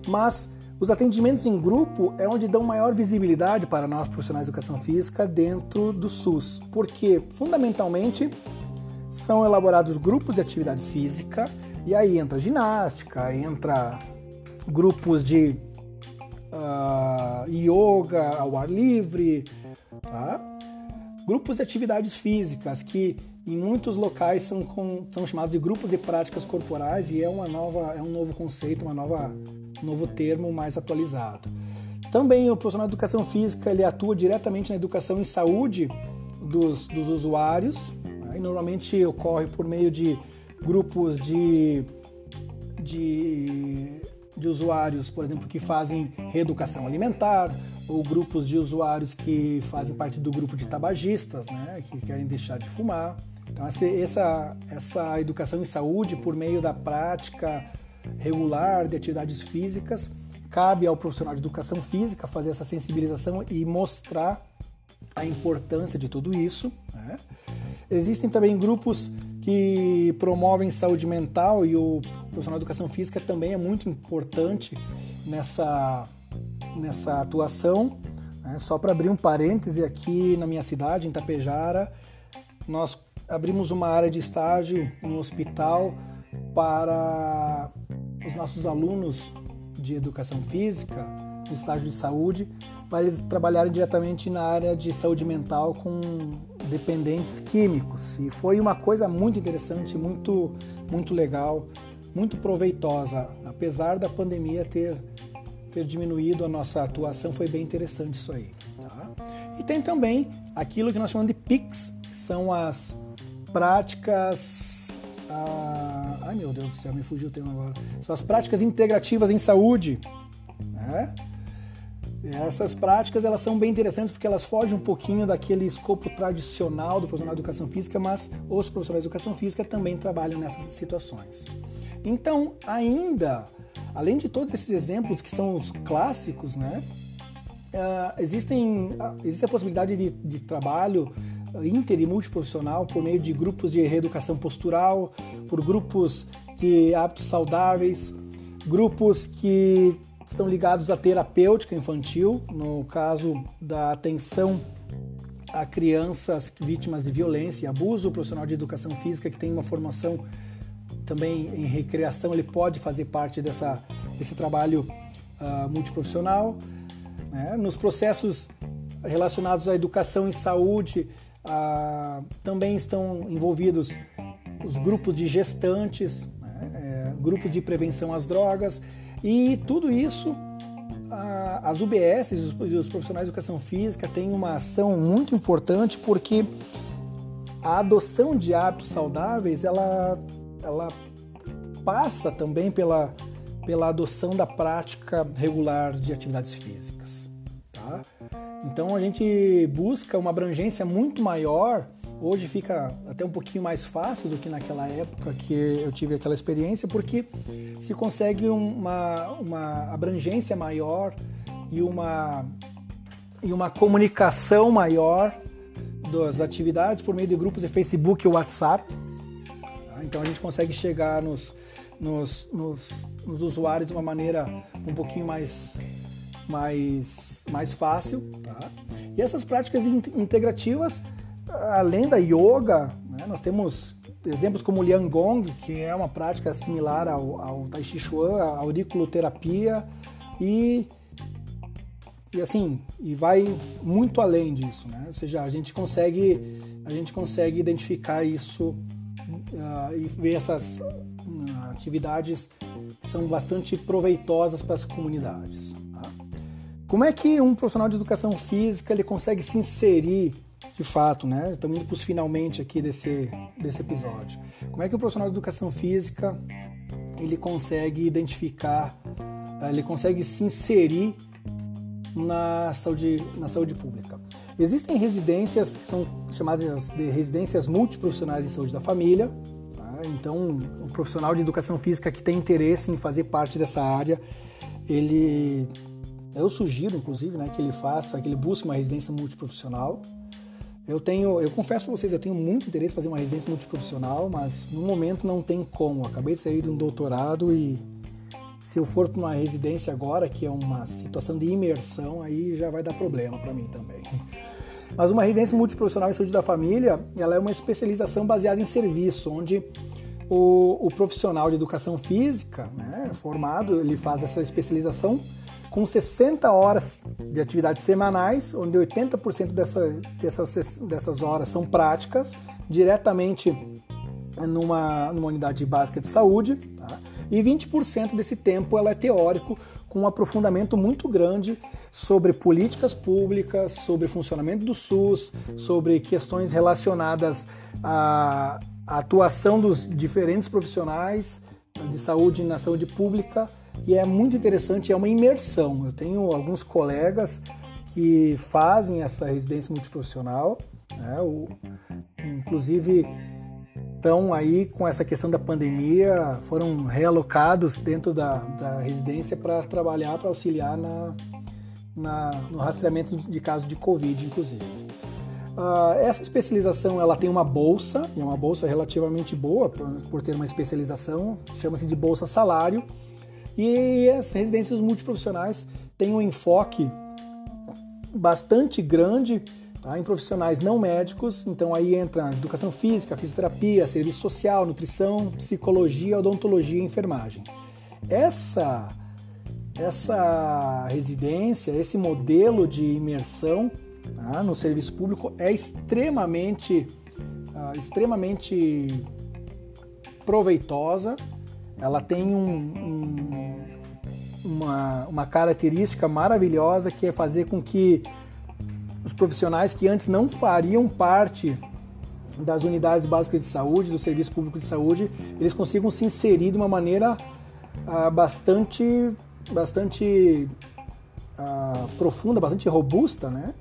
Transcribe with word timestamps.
Mas 0.07 0.51
os 0.79 0.91
atendimentos 0.91 1.47
em 1.47 1.59
grupo 1.59 2.13
é 2.19 2.29
onde 2.29 2.47
dão 2.47 2.63
maior 2.63 2.95
visibilidade 2.95 3.67
para 3.67 3.89
nós 3.89 4.09
profissionais 4.09 4.47
de 4.47 4.51
educação 4.51 4.79
física 4.79 5.27
dentro 5.27 5.93
do 5.93 6.09
SUS, 6.09 6.61
porque 6.71 7.23
fundamentalmente 7.33 8.31
são 9.11 9.45
elaborados 9.45 9.97
grupos 9.97 10.35
de 10.35 10.43
atividade 10.43 10.83
física 10.83 11.47
e 11.87 11.95
aí 11.95 12.19
entra 12.19 12.39
ginástica, 12.39 13.35
entra 13.35 13.99
grupos 14.69 15.23
de 15.23 15.57
uh, 16.53 17.51
yoga 17.51 18.37
ao 18.39 18.57
ar 18.57 18.69
livre, 18.69 19.45
tá? 20.03 20.41
grupos 21.27 21.57
de 21.57 21.63
atividades 21.63 22.17
físicas 22.17 22.83
que 22.83 23.17
em 23.47 23.57
muitos 23.57 23.97
locais 23.97 24.43
são, 24.43 24.63
com, 24.63 25.07
são 25.11 25.27
chamados 25.27 25.53
de 25.53 25.59
grupos 25.59 25.91
de 25.91 25.99
práticas 25.99 26.45
corporais 26.45 27.11
e 27.11 27.23
é 27.23 27.29
uma 27.29 27.47
nova 27.47 27.95
é 27.97 28.03
um 28.03 28.11
novo 28.11 28.35
conceito, 28.35 28.83
uma 28.83 28.95
nova 28.95 29.35
novo 29.83 30.07
termo 30.07 30.53
mais 30.53 30.77
atualizado. 30.77 31.49
Também 32.11 32.51
o 32.51 32.57
profissional 32.57 32.89
de 32.89 32.95
educação 32.95 33.25
física 33.25 33.71
ele 33.71 33.85
atua 33.85 34.15
diretamente 34.17 34.71
na 34.71 34.77
educação 34.77 35.21
em 35.21 35.25
saúde 35.25 35.89
dos, 36.41 36.87
dos 36.87 37.09
usuários. 37.09 37.93
Né? 38.05 38.37
E 38.37 38.41
normalmente 38.41 39.05
ocorre 39.05 39.47
por 39.47 39.67
meio 39.67 39.91
de 39.91 40.19
grupos 40.63 41.17
de, 41.21 41.85
de 42.81 43.96
de 44.37 44.49
usuários, 44.49 45.09
por 45.09 45.25
exemplo, 45.25 45.47
que 45.49 45.59
fazem 45.59 46.13
reeducação 46.31 46.87
alimentar, 46.87 47.55
ou 47.89 48.03
grupos 48.03 48.47
de 48.47 48.59
usuários 48.59 49.15
que 49.15 49.61
fazem 49.71 49.95
parte 49.95 50.19
do 50.19 50.31
grupo 50.31 50.57
de 50.57 50.67
tabagistas, 50.67 51.49
né, 51.49 51.83
que 51.89 52.01
querem 52.01 52.27
deixar 52.27 52.59
de 52.59 52.69
fumar. 52.69 53.17
Então, 53.49 53.67
essa, 53.67 54.57
essa 54.69 55.21
educação 55.21 55.63
em 55.63 55.65
saúde, 55.65 56.17
por 56.17 56.35
meio 56.35 56.61
da 56.61 56.75
prática 56.75 57.65
regular 58.19 58.87
de 58.87 58.97
atividades 58.97 59.41
físicas, 59.43 60.11
cabe 60.51 60.87
ao 60.87 60.97
profissional 60.97 61.35
de 61.35 61.41
educação 61.41 61.81
física 61.81 62.27
fazer 62.27 62.51
essa 62.51 62.65
sensibilização 62.65 63.45
e 63.51 63.65
mostrar 63.65 64.45
a 65.15 65.25
importância 65.25 65.99
de 65.99 66.09
tudo 66.09 66.37
isso. 66.37 66.73
Né? 66.93 67.19
Existem 67.91 68.29
também 68.29 68.57
grupos 68.59 69.11
que 69.47 70.13
promovem 70.19 70.73
saúde 70.73 71.07
mental 71.07 71.65
e 71.65 71.77
o 71.77 72.01
profissional 72.33 72.59
de 72.59 72.65
educação 72.65 72.89
física 72.89 73.21
também 73.21 73.53
é 73.53 73.57
muito 73.57 73.89
importante 73.89 74.77
nessa, 75.25 76.03
nessa 76.75 77.21
atuação. 77.21 77.97
Né? 78.43 78.59
Só 78.59 78.77
para 78.77 78.91
abrir 78.91 79.09
um 79.09 79.15
parêntese 79.15 79.85
aqui 79.85 80.37
na 80.37 80.49
minha 80.49 80.65
cidade, 80.65 81.07
em 81.07 81.13
Tapejara, 81.13 81.93
nós 82.67 82.99
abrimos 83.29 83.71
uma 83.71 83.87
área 83.87 84.11
de 84.11 84.19
estágio 84.19 84.91
no 85.01 85.17
hospital 85.17 85.95
para 86.53 87.71
os 88.27 88.35
nossos 88.35 88.67
alunos 88.67 89.31
de 89.75 89.95
educação 89.95 90.43
física, 90.43 91.07
no 91.49 91.55
estágio 91.55 91.89
de 91.89 91.95
saúde, 91.95 92.49
para 92.89 93.03
eles 93.03 93.21
trabalharem 93.21 93.73
diretamente 93.73 94.31
na 94.31 94.43
área 94.43 94.77
de 94.77 94.93
saúde 94.93 95.25
mental 95.25 95.75
com 95.75 96.01
dependentes 96.69 97.41
químicos. 97.41 98.19
E 98.19 98.31
foi 98.31 98.61
uma 98.61 98.75
coisa 98.75 99.09
muito 99.09 99.39
interessante, 99.39 99.97
muito, 99.97 100.53
muito 100.91 101.13
legal, 101.15 101.67
muito 102.15 102.37
proveitosa. 102.37 103.29
Apesar 103.45 103.99
da 103.99 104.09
pandemia 104.09 104.65
ter, 104.65 104.97
ter 105.71 105.85
diminuído 105.85 106.45
a 106.45 106.49
nossa 106.49 106.83
atuação, 106.83 107.33
foi 107.33 107.49
bem 107.49 107.63
interessante 107.63 108.15
isso 108.15 108.33
aí. 108.33 108.51
Tá? 108.81 109.11
E 109.59 109.63
tem 109.63 109.83
também 109.83 110.29
aquilo 110.55 110.93
que 110.93 110.99
nós 110.99 111.11
chamamos 111.11 111.29
de 111.29 111.35
PICs, 111.35 111.93
que 112.11 112.19
são 112.19 112.53
as 112.53 112.99
práticas. 113.53 115.01
Ah, 115.29 116.19
ai 116.23 116.35
meu 116.37 116.53
Deus 116.53 116.69
do 116.69 116.75
céu, 116.75 116.95
me 116.95 117.03
fugiu 117.03 117.29
o 117.29 117.31
tema 117.31 117.51
agora. 117.51 117.75
São 118.03 118.15
as 118.15 118.23
práticas 118.23 118.63
integrativas 118.63 119.31
em 119.31 119.39
saúde. 119.39 119.99
Né? 120.73 121.15
Essas 122.33 122.75
práticas 122.75 123.25
elas 123.25 123.41
são 123.41 123.59
bem 123.59 123.71
interessantes 123.71 124.11
porque 124.11 124.27
elas 124.27 124.45
fogem 124.45 124.75
um 124.75 124.81
pouquinho 124.81 125.27
daquele 125.27 125.67
escopo 125.67 126.11
tradicional 126.11 127.01
do 127.01 127.07
profissional 127.07 127.35
de 127.35 127.41
educação 127.41 127.69
física, 127.69 127.99
mas 127.99 128.31
os 128.49 128.69
profissionais 128.69 129.03
de 129.03 129.09
educação 129.09 129.35
física 129.35 129.65
também 129.65 129.97
trabalham 129.97 130.41
nessas 130.41 130.65
situações. 130.75 131.45
Então, 132.05 132.55
ainda, 132.67 133.47
além 133.95 134.17
de 134.17 134.29
todos 134.29 134.53
esses 134.55 134.71
exemplos 134.71 135.21
que 135.21 135.31
são 135.31 135.55
os 135.55 135.71
clássicos, 135.71 136.57
né, 136.57 136.83
uh, 137.75 138.21
existem, 138.21 138.93
uh, 138.93 139.17
existe 139.25 139.45
a 139.45 139.49
possibilidade 139.49 139.97
de, 139.97 140.11
de 140.11 140.41
trabalho 140.41 141.13
inter 141.65 142.01
e 142.01 142.07
multiprofissional 142.07 142.87
por 142.87 143.03
meio 143.03 143.19
de 143.19 143.33
grupos 143.33 143.71
de 143.71 143.81
reeducação 143.83 144.37
postural, 144.37 145.13
por 145.49 145.65
grupos 145.65 146.27
de 146.59 146.95
hábitos 146.95 147.27
saudáveis, 147.27 148.13
grupos 148.67 149.27
que 149.27 149.99
estão 150.27 150.49
ligados 150.49 150.91
à 150.91 150.97
terapêutica 150.97 151.75
infantil, 151.75 152.43
no 152.53 152.85
caso 152.85 153.45
da 153.61 153.93
atenção 153.93 154.61
a 155.53 155.65
crianças 155.65 156.53
vítimas 156.61 157.05
de 157.05 157.11
violência 157.11 157.67
e 157.67 157.69
abuso, 157.69 158.09
o 158.09 158.13
profissional 158.13 158.45
de 158.45 158.55
educação 158.55 158.91
física 158.97 159.31
que 159.31 159.39
tem 159.39 159.53
uma 159.53 159.63
formação 159.63 160.19
também 161.07 161.47
em 161.55 161.65
recreação, 161.65 162.35
ele 162.35 162.43
pode 162.43 162.81
fazer 162.81 163.07
parte 163.07 163.41
dessa, 163.41 163.83
desse 164.19 164.35
trabalho 164.35 164.87
uh, 165.41 165.69
multiprofissional. 165.71 166.57
Né? 167.31 167.57
Nos 167.57 167.77
processos 167.77 168.49
relacionados 169.05 169.69
à 169.69 169.75
educação 169.75 170.29
e 170.29 170.33
saúde, 170.33 171.09
uh, 171.45 172.25
também 172.43 172.75
estão 172.75 173.25
envolvidos 173.29 173.93
os 174.65 174.77
grupos 174.77 175.15
de 175.15 175.29
gestantes, 175.29 176.27
né? 176.41 176.71
é, 176.75 177.23
grupo 177.23 177.49
de 177.49 177.61
prevenção 177.61 178.13
às 178.13 178.27
drogas, 178.27 178.83
e 179.23 179.57
tudo 179.67 179.91
isso, 179.91 180.35
as 181.63 181.81
UBS, 181.81 182.33
os 182.33 182.89
profissionais 182.89 183.27
de 183.27 183.31
educação 183.31 183.59
física, 183.59 184.09
têm 184.09 184.33
uma 184.33 184.55
ação 184.55 184.97
muito 184.97 185.35
importante 185.35 185.99
porque 185.99 186.45
a 187.63 187.79
adoção 187.79 188.37
de 188.37 188.55
hábitos 188.55 188.89
saudáveis, 188.89 189.65
ela, 189.65 190.19
ela 190.63 190.89
passa 191.85 192.31
também 192.31 192.71
pela, 192.71 193.15
pela 193.65 193.89
adoção 193.89 194.31
da 194.31 194.47
prática 194.47 195.27
regular 195.37 195.93
de 195.99 196.13
atividades 196.13 196.55
físicas. 196.55 197.29
Tá? 197.73 198.03
Então 198.65 198.95
a 198.95 199.01
gente 199.01 199.67
busca 199.69 200.17
uma 200.19 200.31
abrangência 200.31 200.85
muito 200.85 201.23
maior 201.23 201.87
Hoje 202.21 202.49
fica 202.49 202.95
até 203.07 203.25
um 203.25 203.31
pouquinho 203.31 203.63
mais 203.63 203.85
fácil 203.85 204.31
do 204.31 204.39
que 204.39 204.49
naquela 204.49 204.89
época 204.89 205.35
que 205.35 205.53
eu 205.53 205.93
tive 205.93 206.15
aquela 206.15 206.35
experiência, 206.35 206.89
porque 206.89 207.27
se 207.83 207.93
consegue 207.93 208.49
uma, 208.49 209.29
uma 209.33 209.93
abrangência 209.93 210.57
maior 210.57 211.15
e 211.71 211.83
uma, 211.83 212.47
e 213.43 213.53
uma 213.53 213.69
comunicação 213.69 214.71
maior 214.71 215.37
das 216.11 216.41
atividades 216.41 217.05
por 217.05 217.15
meio 217.15 217.29
de 217.29 217.37
grupos 217.37 217.63
de 217.63 217.69
Facebook 217.69 218.27
e 218.27 218.29
WhatsApp. 218.29 218.85
Tá? 219.91 220.03
Então 220.03 220.23
a 220.23 220.25
gente 220.25 220.41
consegue 220.41 220.73
chegar 220.73 221.21
nos, 221.21 221.55
nos, 222.01 222.49
nos, 222.51 222.91
nos 223.27 223.43
usuários 223.43 223.89
de 223.89 223.93
uma 223.93 224.03
maneira 224.03 224.47
um 224.87 224.95
pouquinho 224.95 225.27
mais 225.27 225.77
mais, 226.49 227.45
mais 227.51 227.75
fácil. 227.75 228.23
Tá? 228.43 228.71
E 229.17 229.21
essas 229.21 229.45
práticas 229.45 229.85
integrativas 229.85 231.03
além 231.49 232.09
da 232.09 232.17
yoga, 232.17 232.93
né, 233.09 233.27
nós 233.27 233.41
temos 233.41 233.97
exemplos 234.25 234.63
como 234.63 234.81
o 234.81 234.83
Liang 234.83 235.09
Gong, 235.09 235.51
que 235.65 235.81
é 235.81 235.95
uma 235.95 236.09
prática 236.09 236.53
similar 236.53 237.09
ao, 237.09 237.41
ao 237.41 237.69
Tai 237.69 237.83
Chi 237.85 237.99
Chuan, 237.99 238.43
a 238.43 238.59
auriculoterapia 238.59 239.85
e 240.41 240.87
e 242.35 242.41
assim 242.41 242.81
e 242.99 243.15
vai 243.15 243.59
muito 243.83 244.21
além 244.21 244.53
disso, 244.53 244.89
né? 244.89 245.05
Ou 245.07 245.15
seja, 245.15 245.43
a 245.43 245.49
gente 245.49 245.73
consegue 245.73 246.59
a 246.85 246.91
gente 246.91 247.13
consegue 247.13 247.59
identificar 247.59 248.25
isso 248.25 248.71
uh, 248.71 249.97
e 249.97 250.05
ver 250.09 250.35
essas 250.35 250.81
uh, 250.81 251.71
atividades 251.71 252.49
são 253.05 253.27
bastante 253.27 253.77
proveitosas 253.77 254.63
para 254.63 254.75
as 254.75 254.85
comunidades. 254.85 255.73
Tá? 255.93 256.03
Como 256.87 257.05
é 257.05 257.13
que 257.13 257.41
um 257.41 257.55
profissional 257.55 257.89
de 257.89 257.97
educação 257.97 258.33
física 258.33 258.93
ele 258.93 259.03
consegue 259.03 259.43
se 259.43 259.59
inserir 259.59 260.35
de 260.77 260.85
fato, 260.85 261.27
né? 261.27 261.53
Estamos 261.53 261.77
indo 261.77 261.87
para 261.87 261.95
os 261.95 262.03
finalmente 262.03 262.61
aqui 262.61 262.81
desse, 262.81 263.31
desse 263.61 263.81
episódio. 263.81 264.41
Como 264.71 264.83
é 264.83 264.89
que 264.89 264.95
o 264.95 264.99
profissional 264.99 265.29
de 265.29 265.35
educação 265.35 265.71
física 265.71 266.39
ele 267.19 267.37
consegue 267.37 268.07
identificar, 268.07 268.97
eh, 269.63 269.71
ele 269.71 269.83
consegue 269.83 270.23
se 270.25 270.45
inserir 270.45 271.15
na 272.15 272.73
saúde, 272.75 273.23
na 273.37 273.49
saúde 273.49 273.75
pública? 273.75 274.21
Existem 274.59 274.97
residências 274.97 275.77
que 275.77 275.87
são 275.87 276.07
chamadas 276.33 276.89
de 276.89 277.11
residências 277.11 277.67
multiprofissionais 277.67 278.45
em 278.45 278.49
saúde 278.49 278.73
da 278.73 278.81
família. 278.81 279.31
Tá? 279.77 280.01
Então, 280.07 280.59
o 280.83 280.91
profissional 280.91 281.35
de 281.35 281.43
educação 281.43 281.79
física 281.79 282.11
que 282.11 282.23
tem 282.23 282.37
interesse 282.37 282.91
em 282.91 282.97
fazer 282.97 283.25
parte 283.25 283.59
dessa 283.59 283.83
área, 283.83 284.19
ele 284.89 285.69
eu 286.35 286.51
sugiro, 286.51 286.99
inclusive, 286.99 287.39
né, 287.39 287.49
que 287.49 287.63
ele 287.63 287.73
faça, 287.73 288.21
que 288.21 288.29
ele 288.29 288.37
busque 288.37 288.67
uma 288.67 288.75
residência 288.75 289.11
multiprofissional. 289.11 290.03
Eu 290.87 291.01
tenho, 291.01 291.41
eu 291.41 291.51
confesso 291.51 291.85
para 291.85 291.97
vocês, 291.97 292.13
eu 292.13 292.19
tenho 292.19 292.35
muito 292.35 292.69
interesse 292.69 292.93
em 292.93 292.95
fazer 292.95 293.09
uma 293.09 293.19
residência 293.19 293.51
multiprofissional, 293.51 294.31
mas 294.31 294.69
no 294.71 294.83
momento 294.83 295.27
não 295.27 295.43
tem 295.43 295.65
como. 295.65 296.07
Acabei 296.07 296.37
de 296.37 296.41
sair 296.41 296.63
de 296.63 296.71
um 296.71 296.77
doutorado 296.77 297.53
e 297.53 297.77
se 298.61 298.79
eu 298.79 298.85
for 298.85 299.09
para 299.09 299.19
uma 299.19 299.35
residência 299.35 299.93
agora, 299.93 300.29
que 300.29 300.47
é 300.47 300.51
uma 300.51 300.87
situação 300.87 301.37
de 301.37 301.47
imersão, 301.47 302.23
aí 302.23 302.57
já 302.57 302.71
vai 302.71 302.85
dar 302.85 302.95
problema 302.95 303.37
para 303.39 303.53
mim 303.53 303.69
também. 303.73 304.01
Mas 304.97 305.11
uma 305.11 305.25
residência 305.25 305.59
multiprofissional 305.59 306.09
em 306.09 306.13
saúde 306.13 306.33
da 306.33 306.41
família, 306.41 307.01
ela 307.19 307.35
é 307.35 307.39
uma 307.39 307.51
especialização 307.51 308.25
baseada 308.25 308.63
em 308.63 308.65
serviço, 308.65 309.31
onde 309.31 309.63
o, 310.31 310.87
o 310.87 310.89
profissional 310.89 311.51
de 311.51 311.57
educação 311.57 311.99
física, 311.99 312.71
né, 312.77 313.11
formado, 313.13 313.81
ele 313.81 313.97
faz 313.97 314.23
essa 314.23 314.41
especialização 314.41 315.21
com 315.77 315.85
60 315.85 316.51
horas 316.51 317.03
de 317.21 317.39
atividades 317.39 317.83
semanais, 317.83 318.55
onde 318.55 318.79
80% 318.79 319.53
dessa, 319.53 319.87
dessas, 320.19 320.79
dessas 320.79 321.23
horas 321.23 321.51
são 321.51 321.67
práticas, 321.67 322.33
diretamente 322.67 323.55
numa, 324.41 325.13
numa 325.13 325.29
unidade 325.29 325.67
básica 325.67 326.01
de 326.01 326.09
saúde, 326.09 326.57
tá? 326.57 326.99
e 327.31 327.43
20% 327.43 328.17
desse 328.17 328.37
tempo 328.37 328.79
ela 328.79 328.93
é 328.93 328.95
teórico, 328.95 329.59
com 329.87 330.01
um 330.01 330.07
aprofundamento 330.07 330.79
muito 330.79 331.11
grande 331.11 331.59
sobre 331.93 332.33
políticas 332.33 332.95
públicas, 332.95 333.73
sobre 333.73 334.09
funcionamento 334.09 334.65
do 334.65 334.73
SUS, 334.73 335.31
sobre 335.59 336.01
questões 336.01 336.53
relacionadas 336.53 337.47
à, 337.83 338.59
à 338.87 338.99
atuação 339.01 339.61
dos 339.61 339.87
diferentes 339.87 340.49
profissionais 340.49 341.43
de 341.91 341.99
saúde 341.99 342.43
na 342.43 342.59
saúde 342.59 342.87
pública 342.87 343.47
e 343.85 343.95
é 343.95 344.05
muito 344.05 344.37
interessante, 344.37 344.93
é 344.93 344.97
uma 344.97 345.09
imersão. 345.09 345.87
Eu 345.87 345.93
tenho 345.93 346.33
alguns 346.33 346.63
colegas 346.63 347.41
que 347.95 348.37
fazem 348.37 349.03
essa 349.03 349.27
residência 349.27 349.73
multiprofissional, 349.73 350.59
né? 350.97 351.21
o, 351.21 351.49
inclusive 352.25 353.07
estão 353.97 354.33
aí 354.33 354.67
com 354.67 354.87
essa 354.87 355.05
questão 355.05 355.31
da 355.31 355.39
pandemia, 355.39 356.39
foram 356.43 356.85
realocados 356.85 357.77
dentro 357.77 358.15
da, 358.15 358.37
da 358.37 358.81
residência 358.81 359.37
para 359.37 359.63
trabalhar, 359.63 360.19
para 360.19 360.29
auxiliar 360.29 360.77
na, 360.77 361.15
na, 361.97 362.31
no 362.51 362.59
rastreamento 362.59 363.17
de 363.17 363.41
casos 363.41 363.67
de 363.67 363.75
Covid, 363.75 364.25
inclusive. 364.25 364.65
Uh, 365.57 365.99
essa 366.01 366.23
especialização 366.23 367.01
ela 367.01 367.17
tem 367.17 367.31
uma 367.31 367.43
bolsa, 367.43 368.09
e 368.15 368.21
é 368.21 368.25
uma 368.25 368.37
bolsa 368.37 368.67
relativamente 368.67 369.35
boa 369.35 369.71
por, 369.71 369.89
por 370.11 370.23
ter 370.23 370.35
uma 370.35 370.45
especialização, 370.45 371.39
chama-se 371.55 371.87
de 371.87 371.97
bolsa 371.97 372.27
salário, 372.27 372.85
e 373.57 374.11
as 374.11 374.33
residências 374.33 374.81
multiprofissionais 374.81 375.67
têm 375.97 376.15
um 376.15 376.21
enfoque 376.21 376.89
bastante 378.15 378.83
grande 378.83 379.43
tá, 379.81 379.99
em 379.99 380.03
profissionais 380.03 380.61
não 380.61 380.79
médicos, 380.79 381.47
então 381.47 381.75
aí 381.75 381.95
entra 381.95 382.31
educação 382.31 382.71
física, 382.71 383.17
fisioterapia, 383.17 383.87
serviço 383.87 384.21
social, 384.21 384.67
nutrição, 384.67 385.31
psicologia, 385.33 386.19
odontologia 386.19 386.81
e 386.81 386.85
enfermagem. 386.85 387.43
Essa, 388.09 388.89
essa 389.79 390.87
residência, 390.89 391.73
esse 391.73 391.97
modelo 391.97 392.67
de 392.67 392.85
imersão 392.85 393.71
tá, 394.17 394.43
no 394.43 394.55
serviço 394.55 394.93
público 394.93 395.33
é 395.39 395.51
extremamente, 395.51 396.87
uh, 397.55 397.79
extremamente 397.79 399.05
proveitosa 400.25 401.17
ela 401.79 402.01
tem 402.01 402.23
um, 402.23 402.57
um, 402.59 403.65
uma, 404.45 405.07
uma 405.07 405.27
característica 405.27 406.09
maravilhosa 406.09 406.91
que 406.91 407.07
é 407.07 407.13
fazer 407.13 407.47
com 407.47 407.61
que 407.63 408.03
os 409.05 409.13
profissionais 409.13 409.73
que 409.73 409.87
antes 409.87 410.09
não 410.09 410.29
fariam 410.29 410.89
parte 410.89 411.57
das 412.39 412.65
unidades 412.65 413.07
básicas 413.07 413.41
de 413.41 413.47
saúde, 413.47 413.91
do 413.91 413.99
serviço 413.99 414.33
público 414.33 414.59
de 414.59 414.67
saúde, 414.67 415.11
eles 415.41 415.55
consigam 415.55 415.91
se 415.91 416.05
inserir 416.05 416.51
de 416.51 416.57
uma 416.57 416.69
maneira 416.69 417.17
ah, 417.87 418.11
bastante, 418.11 419.13
bastante 419.51 420.49
ah, 421.39 421.87
profunda, 421.97 422.41
bastante 422.41 422.69
robusta, 422.69 423.31
né? 423.31 423.55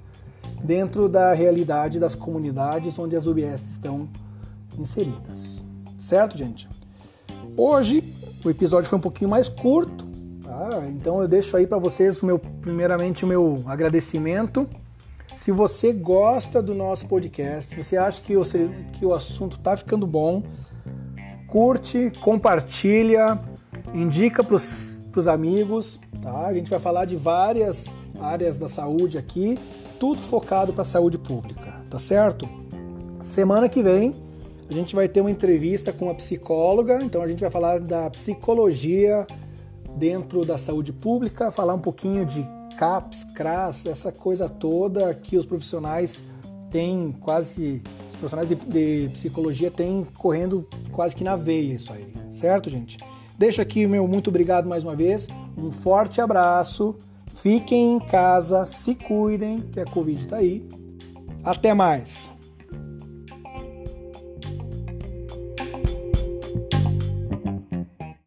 dentro 0.66 1.07
da 1.07 1.34
realidade 1.34 1.99
das 1.99 2.16
comunidades 2.16 2.97
onde 2.97 3.16
as 3.16 3.28
UBS 3.28 3.68
estão 3.68 4.09
inseridas. 4.78 5.63
Certo, 5.97 6.38
gente? 6.38 6.68
Hoje 7.58 8.03
o 8.43 8.49
episódio 8.49 8.89
foi 8.89 8.99
um 8.99 9.01
pouquinho 9.01 9.30
mais 9.30 9.47
curto, 9.47 10.06
tá? 10.43 10.86
então 10.89 11.22
eu 11.22 11.28
deixo 11.28 11.56
aí 11.56 11.66
para 11.66 11.78
vocês 11.78 12.22
o 12.22 12.26
meu, 12.26 12.38
primeiramente 12.38 13.24
o 13.24 13.28
meu 13.28 13.64
agradecimento. 13.66 14.68
Se 15.38 15.51
você 15.51 15.93
gosta 15.93 16.62
do 16.62 16.76
nosso 16.76 17.08
podcast, 17.08 17.74
você 17.74 17.95
acha 17.95 18.22
que 18.22 18.36
o, 18.36 18.43
que 18.91 19.06
o 19.06 19.14
assunto 19.14 19.58
tá 19.58 19.78
ficando 19.78 20.06
bom, 20.06 20.43
curte, 21.47 22.12
compartilha, 22.20 23.39
indica 23.93 24.43
para 24.43 24.58
os 24.58 25.28
amigos, 25.28 25.97
tá? 26.22 26.47
A 26.47 26.53
gente 26.53 26.70
vai 26.70 26.80
falar 26.80 27.06
de 27.06 27.16
várias 27.16 27.86
áreas 28.20 28.58
da 28.58 28.68
saúde 28.68 29.18
aqui, 29.18 29.58
tudo 29.97 30.22
focado 30.22 30.74
para 30.74 30.82
a 30.82 30.86
saúde 30.86 31.18
pública, 31.18 31.82
tá 31.89 31.99
certo? 31.99 32.49
Semana 33.22 33.70
que 33.70 33.82
vem 33.82 34.24
a 34.70 34.74
gente 34.74 34.95
vai 34.95 35.07
ter 35.07 35.22
uma 35.22 35.32
entrevista 35.32 35.93
com 35.93 36.05
uma 36.05 36.16
psicóloga, 36.16 36.99
então 37.03 37.22
a 37.22 37.28
gente 37.28 37.39
vai 37.39 37.51
falar 37.51 37.80
da 37.80 38.09
psicologia 38.09 39.26
dentro 39.95 40.43
da 40.43 40.57
saúde 40.57 40.91
pública, 40.91 41.51
falar 41.51 41.74
um 41.74 41.80
pouquinho 41.80 42.26
de 42.26 42.45
CAPS, 42.78 43.24
CRAS, 43.36 43.86
essa 43.86 44.11
coisa 44.11 44.49
toda 44.49 45.13
que 45.13 45.38
os 45.38 45.45
profissionais 45.45 46.22
têm 46.70 47.11
quase 47.22 47.82
os 48.11 48.18
profissionais 48.18 48.49
de, 48.49 48.55
de 48.55 49.09
psicologia 49.13 49.70
têm 49.70 50.05
correndo 50.18 50.68
quase 50.91 51.16
que 51.16 51.24
na 51.24 51.36
veia 51.36 51.74
isso 51.74 51.93
aí, 51.93 52.11
certo, 52.32 52.70
gente? 52.70 52.97
Deixo 53.38 53.61
aqui 53.61 53.86
meu 53.86 54.07
muito 54.07 54.30
obrigado 54.30 54.68
mais 54.68 54.84
uma 54.84 54.95
vez, 54.95 55.28
um 55.57 55.72
forte 55.72 56.20
abraço, 56.20 56.95
fiquem 57.28 57.93
em 57.93 57.99
casa, 57.99 58.66
se 58.66 58.95
cuidem, 58.95 59.59
que 59.59 59.80
a 59.80 59.86
Covid 59.86 60.22
está 60.22 60.38
aí. 60.38 60.68
Até 61.43 61.74
mais! 61.74 62.34